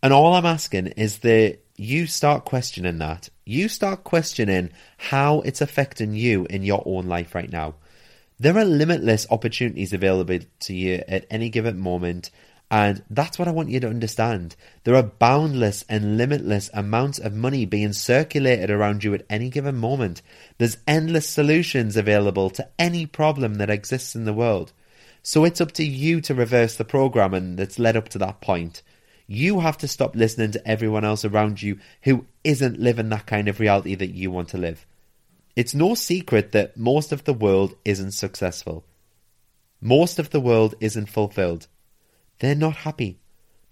And 0.02 0.14
all 0.14 0.34
I'm 0.34 0.46
asking 0.46 0.88
is 0.88 1.20
that 1.20 1.60
you 1.76 2.08
start 2.08 2.46
questioning 2.46 3.00
that. 3.00 3.30
You 3.46 3.68
start 3.68 4.04
questioning 4.04 4.72
how 4.98 5.42
it's 5.42 5.62
affecting 5.62 6.14
you 6.14 6.46
in 6.50 6.64
your 6.64 6.84
own 6.86 7.08
life 7.08 7.36
right 7.36 7.52
now. 7.52 7.76
There 8.42 8.58
are 8.58 8.66
limitless 8.66 9.28
opportunities 9.30 9.94
available 9.94 10.40
to 10.62 10.74
you 10.74 11.04
at 11.08 11.28
any 11.30 11.52
given 11.52 11.80
moment, 11.80 12.32
and 12.72 13.04
that's 13.08 13.38
what 13.38 13.48
I 13.48 13.52
want 13.52 13.70
you 13.70 13.80
to 13.82 13.88
understand. 13.88 14.56
There 14.84 14.96
are 14.96 15.04
boundless 15.04 15.86
and 15.88 16.18
limitless 16.18 16.72
amounts 16.74 17.20
of 17.20 17.36
money 17.36 17.68
being 17.68 17.94
circulated 17.94 18.72
around 18.72 19.04
you 19.04 19.14
at 19.14 19.28
any 19.30 19.52
given 19.52 19.76
moment. 19.76 20.24
There's 20.58 20.80
endless 20.88 21.30
solutions 21.30 21.96
available 21.96 22.50
to 22.50 22.68
any 22.80 23.06
problem 23.06 23.60
that 23.60 23.70
exists 23.70 24.16
in 24.16 24.26
the 24.26 24.34
world. 24.34 24.74
So 25.22 25.46
it's 25.46 25.62
up 25.62 25.74
to 25.74 25.86
you 25.86 26.20
to 26.22 26.34
reverse 26.34 26.76
the 26.76 26.84
programming 26.84 27.58
that's 27.58 27.78
led 27.78 27.96
up 27.96 28.10
to 28.10 28.18
that 28.18 28.42
point. 28.42 28.82
You 29.28 29.60
have 29.60 29.78
to 29.78 29.88
stop 29.88 30.16
listening 30.16 30.50
to 30.54 30.68
everyone 30.68 31.06
else 31.06 31.24
around 31.24 31.62
you 31.62 31.78
who 32.02 32.26
isn't 32.44 32.80
living 32.80 33.10
that 33.10 33.28
kind 33.28 33.48
of 33.48 33.60
reality 33.60 33.94
that 33.94 34.16
you 34.16 34.32
want 34.32 34.50
to 34.50 34.58
live. 34.58 34.88
It's 35.56 35.74
no 35.74 35.96
secret 35.96 36.52
that 36.54 36.78
most 36.78 37.12
of 37.12 37.26
the 37.26 37.34
world 37.34 37.76
isn't 37.84 38.12
successful. 38.12 38.86
Most 39.82 40.20
of 40.20 40.30
the 40.30 40.40
world 40.40 40.76
isn't 40.80 41.10
fulfilled. 41.10 41.68
They're 42.40 42.56
not 42.56 42.78
happy. 42.78 43.20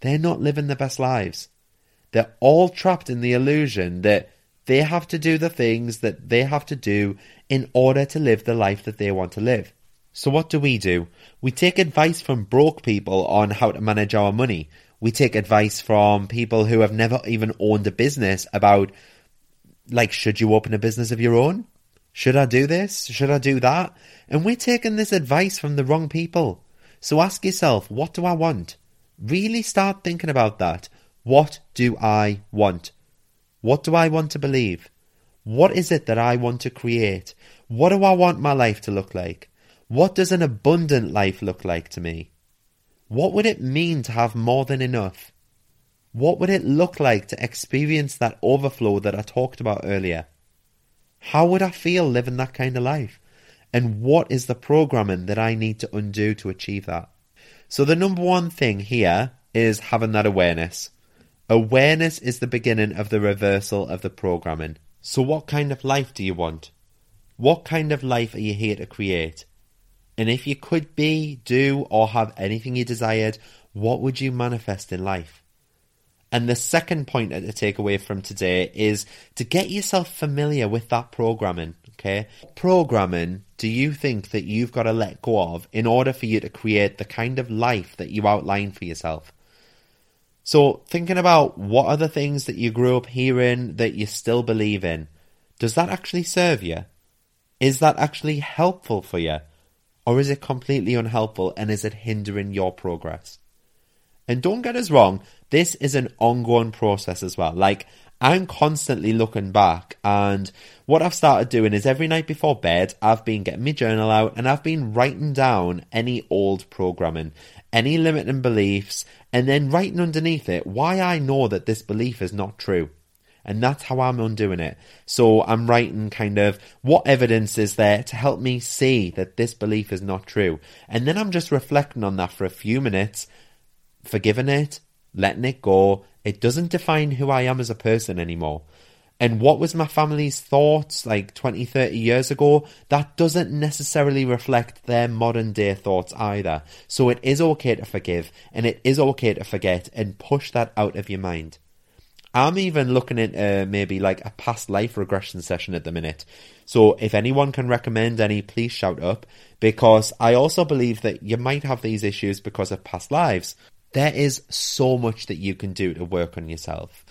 They're 0.01 0.19
not 0.19 0.41
living 0.41 0.67
the 0.67 0.75
best 0.75 0.99
lives. 0.99 1.49
They're 2.11 2.33
all 2.39 2.69
trapped 2.69 3.09
in 3.09 3.21
the 3.21 3.33
illusion 3.33 4.01
that 4.01 4.29
they 4.65 4.81
have 4.81 5.07
to 5.09 5.19
do 5.19 5.37
the 5.37 5.49
things 5.49 5.99
that 5.99 6.29
they 6.29 6.43
have 6.43 6.65
to 6.67 6.75
do 6.75 7.17
in 7.49 7.69
order 7.73 8.05
to 8.05 8.19
live 8.19 8.43
the 8.43 8.53
life 8.53 8.83
that 8.83 8.97
they 8.97 9.11
want 9.11 9.31
to 9.33 9.41
live. 9.41 9.73
So 10.13 10.29
what 10.29 10.49
do 10.49 10.59
we 10.59 10.77
do? 10.77 11.07
We 11.41 11.51
take 11.51 11.79
advice 11.79 12.21
from 12.21 12.43
broke 12.43 12.83
people 12.83 13.25
on 13.27 13.51
how 13.51 13.71
to 13.71 13.81
manage 13.81 14.15
our 14.15 14.31
money. 14.31 14.69
We 14.99 15.11
take 15.11 15.35
advice 15.35 15.79
from 15.81 16.27
people 16.27 16.65
who 16.65 16.81
have 16.81 16.91
never 16.91 17.21
even 17.25 17.53
owned 17.59 17.87
a 17.87 17.91
business 17.91 18.45
about 18.51 18.91
like, 19.91 20.11
should 20.11 20.39
you 20.39 20.53
open 20.53 20.73
a 20.73 20.79
business 20.79 21.11
of 21.11 21.21
your 21.21 21.35
own? 21.35 21.65
Should 22.11 22.35
I 22.35 22.45
do 22.45 22.67
this? 22.67 23.05
Should 23.05 23.29
I 23.29 23.37
do 23.37 23.59
that? 23.59 23.95
And 24.27 24.43
we're 24.43 24.55
taking 24.55 24.95
this 24.95 25.11
advice 25.11 25.59
from 25.59 25.75
the 25.75 25.85
wrong 25.85 26.09
people. 26.09 26.63
So 26.99 27.21
ask 27.21 27.45
yourself, 27.45 27.89
what 27.89 28.13
do 28.13 28.25
I 28.25 28.33
want? 28.33 28.77
Really 29.21 29.61
start 29.61 30.03
thinking 30.03 30.29
about 30.29 30.59
that. 30.59 30.89
What 31.23 31.59
do 31.73 31.97
I 31.97 32.41
want? 32.51 32.91
What 33.61 33.83
do 33.83 33.95
I 33.95 34.07
want 34.07 34.31
to 34.31 34.39
believe? 34.39 34.89
What 35.43 35.71
is 35.75 35.91
it 35.91 36.05
that 36.05 36.17
I 36.17 36.35
want 36.35 36.61
to 36.61 36.69
create? 36.69 37.33
What 37.67 37.89
do 37.89 38.03
I 38.03 38.13
want 38.13 38.39
my 38.39 38.53
life 38.53 38.81
to 38.81 38.91
look 38.91 39.13
like? 39.15 39.49
What 39.87 40.15
does 40.15 40.31
an 40.31 40.41
abundant 40.41 41.11
life 41.11 41.41
look 41.41 41.65
like 41.65 41.89
to 41.89 42.01
me? 42.01 42.31
What 43.07 43.33
would 43.33 43.45
it 43.45 43.61
mean 43.61 44.03
to 44.03 44.11
have 44.11 44.35
more 44.35 44.65
than 44.65 44.81
enough? 44.81 45.31
What 46.11 46.39
would 46.39 46.49
it 46.49 46.65
look 46.65 46.99
like 46.99 47.27
to 47.27 47.43
experience 47.43 48.15
that 48.17 48.39
overflow 48.41 48.99
that 48.99 49.17
I 49.17 49.21
talked 49.21 49.61
about 49.61 49.81
earlier? 49.83 50.25
How 51.19 51.45
would 51.45 51.61
I 51.61 51.69
feel 51.69 52.09
living 52.09 52.37
that 52.37 52.53
kind 52.53 52.75
of 52.75 52.83
life? 52.83 53.19
And 53.71 54.01
what 54.01 54.31
is 54.31 54.47
the 54.47 54.55
programming 54.55 55.27
that 55.27 55.37
I 55.37 55.53
need 55.53 55.79
to 55.79 55.95
undo 55.95 56.33
to 56.35 56.49
achieve 56.49 56.87
that? 56.87 57.09
So, 57.67 57.85
the 57.85 57.95
number 57.95 58.23
one 58.23 58.49
thing 58.49 58.79
here 58.79 59.33
is 59.53 59.79
having 59.79 60.11
that 60.13 60.25
awareness. 60.25 60.89
Awareness 61.47 62.17
is 62.19 62.39
the 62.39 62.47
beginning 62.47 62.93
of 62.93 63.09
the 63.09 63.19
reversal 63.19 63.87
of 63.87 64.01
the 64.01 64.09
programming. 64.09 64.77
So, 65.01 65.21
what 65.21 65.45
kind 65.45 65.71
of 65.71 65.83
life 65.83 66.13
do 66.13 66.23
you 66.23 66.33
want? 66.33 66.71
What 67.37 67.65
kind 67.65 67.91
of 67.91 68.03
life 68.03 68.33
are 68.33 68.39
you 68.39 68.55
here 68.55 68.75
to 68.75 68.85
create? 68.87 69.45
And 70.17 70.29
if 70.29 70.47
you 70.47 70.55
could 70.55 70.95
be, 70.95 71.37
do, 71.45 71.85
or 71.89 72.09
have 72.09 72.33
anything 72.35 72.75
you 72.75 72.83
desired, 72.83 73.37
what 73.73 74.01
would 74.01 74.19
you 74.19 74.31
manifest 74.31 74.91
in 74.91 75.03
life? 75.03 75.38
And 76.31 76.47
the 76.47 76.55
second 76.55 77.07
point 77.07 77.31
to 77.31 77.53
take 77.53 77.79
away 77.79 77.97
from 77.97 78.21
today 78.21 78.71
is 78.73 79.05
to 79.35 79.43
get 79.43 79.69
yourself 79.69 80.13
familiar 80.13 80.67
with 80.67 80.89
that 80.89 81.11
programming. 81.11 81.75
Okay. 81.93 82.27
Programming 82.55 83.43
do 83.57 83.67
you 83.67 83.91
think 83.93 84.29
that 84.29 84.45
you've 84.45 84.71
got 84.71 84.83
to 84.83 84.93
let 84.93 85.21
go 85.21 85.41
of 85.41 85.67
in 85.73 85.85
order 85.85 86.13
for 86.13 86.27
you 86.27 86.39
to 86.39 86.49
create 86.49 86.97
the 86.97 87.05
kind 87.05 87.39
of 87.39 87.51
life 87.51 87.97
that 87.97 88.09
you 88.09 88.25
outline 88.25 88.71
for 88.71 88.85
yourself? 88.85 89.33
So, 90.43 90.81
thinking 90.87 91.17
about 91.17 91.57
what 91.57 91.87
are 91.87 91.97
the 91.97 92.07
things 92.07 92.45
that 92.45 92.55
you 92.55 92.71
grew 92.71 92.95
up 92.95 93.07
hearing 93.07 93.75
that 93.75 93.95
you 93.95 94.05
still 94.05 94.43
believe 94.43 94.85
in, 94.85 95.09
does 95.59 95.75
that 95.75 95.89
actually 95.89 96.23
serve 96.23 96.63
you? 96.63 96.85
Is 97.59 97.79
that 97.79 97.97
actually 97.97 98.39
helpful 98.39 99.01
for 99.01 99.19
you? 99.19 99.39
Or 100.05 100.19
is 100.19 100.29
it 100.29 100.39
completely 100.39 100.95
unhelpful 100.95 101.53
and 101.57 101.69
is 101.69 101.83
it 101.83 101.93
hindering 101.93 102.53
your 102.53 102.71
progress? 102.71 103.38
And 104.29 104.43
don't 104.43 104.61
get 104.61 104.75
us 104.75 104.91
wrong, 104.91 105.21
this 105.49 105.73
is 105.75 105.95
an 105.95 106.13
ongoing 106.19 106.71
process 106.71 107.23
as 107.23 107.35
well. 107.35 107.51
Like, 107.51 107.87
I'm 108.21 108.45
constantly 108.45 109.11
looking 109.11 109.51
back, 109.51 109.97
and 110.03 110.51
what 110.85 111.01
I've 111.01 111.15
started 111.15 111.49
doing 111.49 111.73
is 111.73 111.85
every 111.85 112.07
night 112.07 112.27
before 112.27 112.55
bed, 112.55 112.93
I've 113.01 113.25
been 113.25 113.43
getting 113.43 113.63
my 113.63 113.71
journal 113.71 114.11
out 114.11 114.33
and 114.37 114.47
I've 114.47 114.61
been 114.61 114.93
writing 114.93 115.33
down 115.33 115.85
any 115.91 116.27
old 116.29 116.69
programming, 116.69 117.31
any 117.73 117.97
limiting 117.97 118.41
beliefs, 118.41 119.03
and 119.33 119.47
then 119.47 119.71
writing 119.71 119.99
underneath 119.99 120.47
it 120.47 120.67
why 120.67 120.99
I 120.99 121.17
know 121.17 121.47
that 121.47 121.65
this 121.65 121.81
belief 121.81 122.21
is 122.21 122.33
not 122.33 122.59
true. 122.59 122.89
And 123.45 123.63
that's 123.63 123.83
how 123.83 123.99
I'm 124.01 124.19
undoing 124.19 124.59
it. 124.59 124.77
So 125.07 125.43
I'm 125.43 125.67
writing 125.67 126.11
kind 126.11 126.37
of 126.37 126.59
what 126.81 127.07
evidence 127.07 127.57
is 127.57 127.75
there 127.75 128.03
to 128.03 128.15
help 128.15 128.39
me 128.39 128.59
see 128.59 129.09
that 129.11 129.37
this 129.37 129.55
belief 129.55 129.91
is 129.91 130.03
not 130.03 130.27
true. 130.27 130.59
And 130.87 131.07
then 131.07 131.17
I'm 131.17 131.31
just 131.31 131.51
reflecting 131.51 132.03
on 132.03 132.17
that 132.17 132.31
for 132.31 132.45
a 132.45 132.49
few 132.49 132.79
minutes, 132.79 133.27
forgiving 134.03 134.49
it, 134.49 134.79
letting 135.13 135.45
it 135.45 135.61
go. 135.61 136.05
It 136.23 136.41
doesn't 136.41 136.71
define 136.71 137.11
who 137.11 137.29
I 137.29 137.41
am 137.43 137.59
as 137.59 137.69
a 137.69 137.75
person 137.75 138.19
anymore. 138.19 138.63
And 139.21 139.41
what 139.41 139.59
was 139.59 139.75
my 139.75 139.87
family's 139.87 140.39
thoughts 140.39 141.05
like 141.05 141.33
20, 141.33 141.65
30 141.65 141.97
years 141.97 142.31
ago? 142.31 142.65
That 142.87 143.17
doesn't 143.17 143.51
necessarily 143.51 144.23
reflect 144.23 144.85
their 144.85 145.09
modern 145.09 145.51
day 145.51 145.73
thoughts 145.73 146.13
either. 146.13 146.63
So 146.87 147.09
it 147.09 147.19
is 147.21 147.41
okay 147.41 147.75
to 147.75 147.85
forgive 147.85 148.31
and 148.53 148.65
it 148.65 148.79
is 148.85 148.97
okay 148.97 149.33
to 149.33 149.43
forget 149.43 149.89
and 149.93 150.17
push 150.17 150.51
that 150.51 150.71
out 150.77 150.95
of 150.95 151.09
your 151.09 151.19
mind. 151.19 151.57
I'm 152.33 152.57
even 152.59 152.93
looking 152.93 153.19
at 153.19 153.35
uh, 153.35 153.65
maybe 153.67 153.99
like 153.99 154.23
a 154.23 154.31
past 154.31 154.69
life 154.69 154.97
regression 154.97 155.41
session 155.41 155.73
at 155.73 155.83
the 155.83 155.91
minute. 155.91 156.25
So 156.65 156.93
if 156.93 157.13
anyone 157.13 157.51
can 157.51 157.67
recommend 157.67 158.21
any, 158.21 158.41
please 158.41 158.71
shout 158.71 159.01
up 159.01 159.25
because 159.59 160.13
I 160.19 160.35
also 160.35 160.63
believe 160.63 161.01
that 161.01 161.23
you 161.23 161.37
might 161.37 161.63
have 161.63 161.81
these 161.81 162.03
issues 162.03 162.39
because 162.39 162.71
of 162.71 162.83
past 162.83 163.11
lives. 163.11 163.55
There 163.93 164.13
is 164.13 164.43
so 164.49 164.97
much 164.97 165.25
that 165.27 165.37
you 165.37 165.55
can 165.55 165.73
do 165.73 165.93
to 165.93 166.05
work 166.05 166.37
on 166.37 166.49
yourself. 166.49 167.05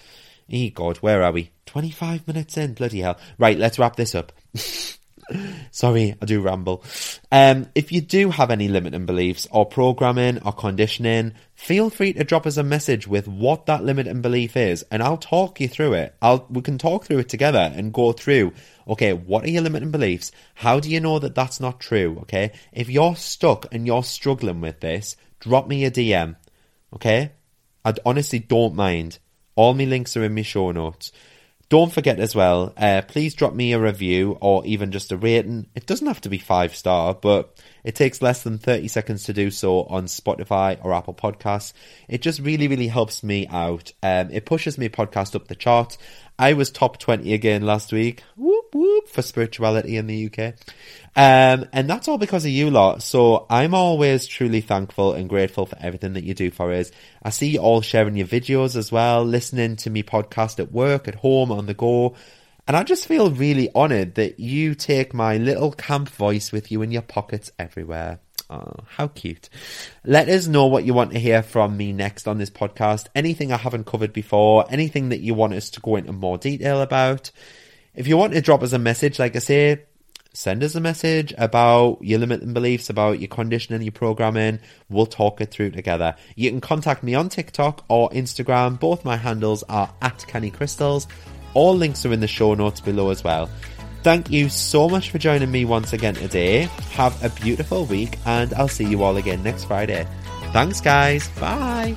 E 0.49 0.71
God, 0.71 0.97
where 0.99 1.23
are 1.23 1.33
we? 1.33 1.51
25 1.67 2.27
minutes 2.27 2.57
in, 2.57 2.75
bloody 2.75 3.01
hell. 3.01 3.19
Right, 3.39 3.59
let's 3.59 3.79
wrap 3.79 3.97
this 3.97 4.15
up. 4.15 4.33
Sorry, 5.71 6.15
I 6.21 6.25
do 6.25 6.41
ramble. 6.41 6.83
Um, 7.31 7.67
if 7.75 7.93
you 7.93 8.01
do 8.01 8.31
have 8.31 8.51
any 8.51 8.69
limiting 8.69 9.05
beliefs 9.05 9.47
or 9.51 9.67
programming 9.67 10.41
or 10.43 10.53
conditioning, 10.53 11.35
feel 11.55 11.91
free 11.91 12.15
to 12.15 12.25
drop 12.25 12.47
us 12.47 12.57
a 12.57 12.63
message 12.63 13.07
with 13.07 13.29
what 13.29 13.67
that 13.67 13.85
limiting 13.85 14.23
belief 14.23 14.57
is, 14.57 14.85
and 14.91 15.03
I'll 15.03 15.19
talk 15.19 15.61
you 15.61 15.69
through 15.69 15.95
it. 15.95 16.15
I'll 16.23 16.47
we 16.49 16.63
can 16.63 16.79
talk 16.79 17.05
through 17.05 17.19
it 17.19 17.29
together 17.29 17.73
and 17.75 17.93
go 17.93 18.13
through. 18.13 18.53
Okay, 18.89 19.13
what 19.13 19.45
are 19.45 19.51
your 19.51 19.63
limiting 19.63 19.91
beliefs? 19.91 20.33
How 20.55 20.81
do 20.81 20.89
you 20.89 21.01
know 21.01 21.19
that 21.19 21.35
that's 21.35 21.61
not 21.61 21.81
true? 21.81 22.19
Okay, 22.23 22.53
if 22.73 22.89
you're 22.89 23.17
stuck 23.17 23.67
and 23.73 23.87
you're 23.87 24.05
struggling 24.05 24.63
with 24.63 24.81
this, 24.81 25.17
drop 25.41 25.69
me 25.69 25.85
a 25.85 25.91
DM. 25.91 26.37
Okay, 26.95 27.33
I 27.85 27.95
honestly 28.05 28.39
don't 28.39 28.75
mind. 28.75 29.19
All 29.55 29.75
my 29.75 29.85
links 29.85 30.17
are 30.17 30.25
in 30.25 30.35
my 30.35 30.43
show 30.43 30.71
notes. 30.73 31.13
Don't 31.69 31.93
forget 31.93 32.19
as 32.19 32.35
well, 32.35 32.73
uh, 32.79 33.03
please 33.07 33.35
drop 33.35 33.53
me 33.53 33.73
a 33.75 33.79
review 33.79 34.39
or 34.41 34.65
even 34.65 34.91
just 34.91 35.13
a 35.13 35.19
rating. 35.19 35.67
It 35.75 35.85
doesn't 35.85 36.07
have 36.07 36.23
to 36.23 36.31
be 36.31 36.39
five 36.39 36.75
star, 36.75 37.13
but 37.13 37.63
it 37.85 37.95
takes 37.95 38.23
less 38.23 38.43
than 38.43 38.57
30 38.57 38.89
seconds 38.89 39.25
to 39.25 39.35
do 39.35 39.51
so 39.51 39.83
on 39.83 40.07
Spotify 40.07 40.83
or 40.83 40.95
Apple 40.95 41.13
Podcasts. 41.13 41.75
It 42.09 42.23
just 42.23 42.41
really, 42.41 42.69
really 42.69 42.87
helps 42.87 43.23
me 43.23 43.47
out. 43.49 43.93
Um, 44.03 44.31
it 44.31 44.47
pushes 44.47 44.79
my 44.79 44.89
podcast 44.89 45.35
up 45.35 45.49
the 45.49 45.55
chart. 45.55 45.99
I 46.39 46.53
was 46.53 46.71
top 46.71 46.99
20 46.99 47.33
again 47.35 47.63
last 47.63 47.93
week. 47.93 48.23
Whoop, 48.37 48.73
whoop, 48.73 49.09
for 49.09 49.23
spirituality 49.23 49.97
in 49.97 50.07
the 50.07 50.27
UK. 50.27 50.55
Um, 51.17 51.69
and 51.73 51.91
that's 51.91 52.07
all 52.07 52.19
because 52.19 52.45
of 52.45 52.53
you 52.53 52.71
lot. 52.71 53.03
So 53.03 53.47
I'm 53.51 53.75
always 53.75 54.27
truly 54.27 54.61
thankful 54.61 55.15
and 55.15 55.29
grateful 55.29 55.67
for 55.67 55.77
everything 55.81 56.13
that 56.13 56.23
you 56.23 56.35
do 56.35 56.53
for 56.53 56.73
us. 56.73 56.93
I 57.23 57.31
see 57.31 57.49
you 57.49 57.59
all 57.59 57.81
sharing 57.81 58.17
your 58.17 58.29
videos 58.29 58.77
as 58.77 58.93
well, 58.93 59.25
listening 59.25 59.77
to 59.77 59.91
me 59.91 60.05
podcast 60.05 60.61
at 60.61 60.71
work, 60.71 61.09
at 61.09 61.17
home, 61.17 61.51
on 61.51 61.67
the 61.67 61.75
go. 61.75 62.15
And 62.69 62.77
I 62.77 62.85
just 62.85 63.07
feel 63.07 63.31
really 63.31 63.75
honoured 63.75 64.15
that 64.15 64.39
you 64.39 64.77
take 64.77 65.13
my 65.13 65.39
little 65.39 65.73
camp 65.73 66.09
voice 66.09 66.53
with 66.53 66.71
you 66.71 66.83
in 66.83 66.93
your 66.93 67.03
pockets 67.03 67.51
everywhere. 67.59 68.21
Oh, 68.51 68.73
how 68.89 69.09
cute. 69.09 69.51
Let 70.05 70.29
us 70.31 70.47
know 70.47 70.67
what 70.67 70.85
you 70.85 70.95
want 70.95 71.13
to 71.13 71.19
hear 71.19 71.43
from 71.43 71.77
me 71.77 71.93
next 71.93 72.27
on 72.27 72.39
this 72.39 72.49
podcast. 72.49 73.07
Anything 73.15 73.53
I 73.53 73.59
haven't 73.59 73.85
covered 73.85 74.15
before, 74.15 74.65
anything 74.71 75.11
that 75.11 75.21
you 75.21 75.35
want 75.35 75.53
us 75.53 75.69
to 75.71 75.81
go 75.81 75.97
into 75.97 76.13
more 76.13 76.39
detail 76.39 76.81
about. 76.81 77.31
If 77.95 78.09
you 78.09 78.17
want 78.17 78.33
to 78.33 78.41
drop 78.41 78.63
us 78.63 78.73
a 78.73 78.79
message, 78.79 79.19
like 79.19 79.37
I 79.37 79.41
say, 79.41 79.83
send 80.33 80.63
us 80.63 80.75
a 80.75 80.81
message 80.81 81.35
about 81.37 81.99
your 82.01 82.21
limiting 82.21 82.55
beliefs, 82.55 82.89
about 82.89 83.21
your 83.21 83.29
conditioning, 83.29 83.83
your 83.83 83.93
programming. 83.93 84.61
We'll 84.89 85.07
talk 85.07 85.43
it 85.43 85.51
through 85.51 85.73
together. 85.73 86.15
You 86.35 86.49
can 86.49 86.63
contact 86.63 87.03
me 87.03 87.15
on 87.15 87.29
TikTok 87.29 87.85
or 87.89 88.09
Instagram. 88.11 88.81
Both 88.81 89.05
my 89.05 89.19
handles 89.19 89.63
are 89.65 89.93
at 90.01 90.27
Canny 90.27 90.51
Crystals. 90.51 91.07
All 91.53 91.77
links 91.77 92.07
are 92.07 92.13
in 92.15 92.21
the 92.21 92.29
show 92.29 92.55
notes 92.55 92.81
below 92.81 93.11
as 93.11 93.23
well. 93.23 93.51
Thank 94.03 94.31
you 94.31 94.49
so 94.49 94.89
much 94.89 95.11
for 95.11 95.19
joining 95.19 95.51
me 95.51 95.65
once 95.65 95.93
again 95.93 96.15
today. 96.15 96.69
Have 96.93 97.23
a 97.23 97.29
beautiful 97.29 97.85
week, 97.85 98.19
and 98.27 98.55
I'll 98.55 98.69
see 98.69 98.85
you 98.85 99.03
all 99.03 99.17
again 99.17 99.43
next 99.43 99.65
Friday. 99.65 100.07
Thanks, 100.53 100.81
guys. 100.81 101.29
Bye. 101.41 101.97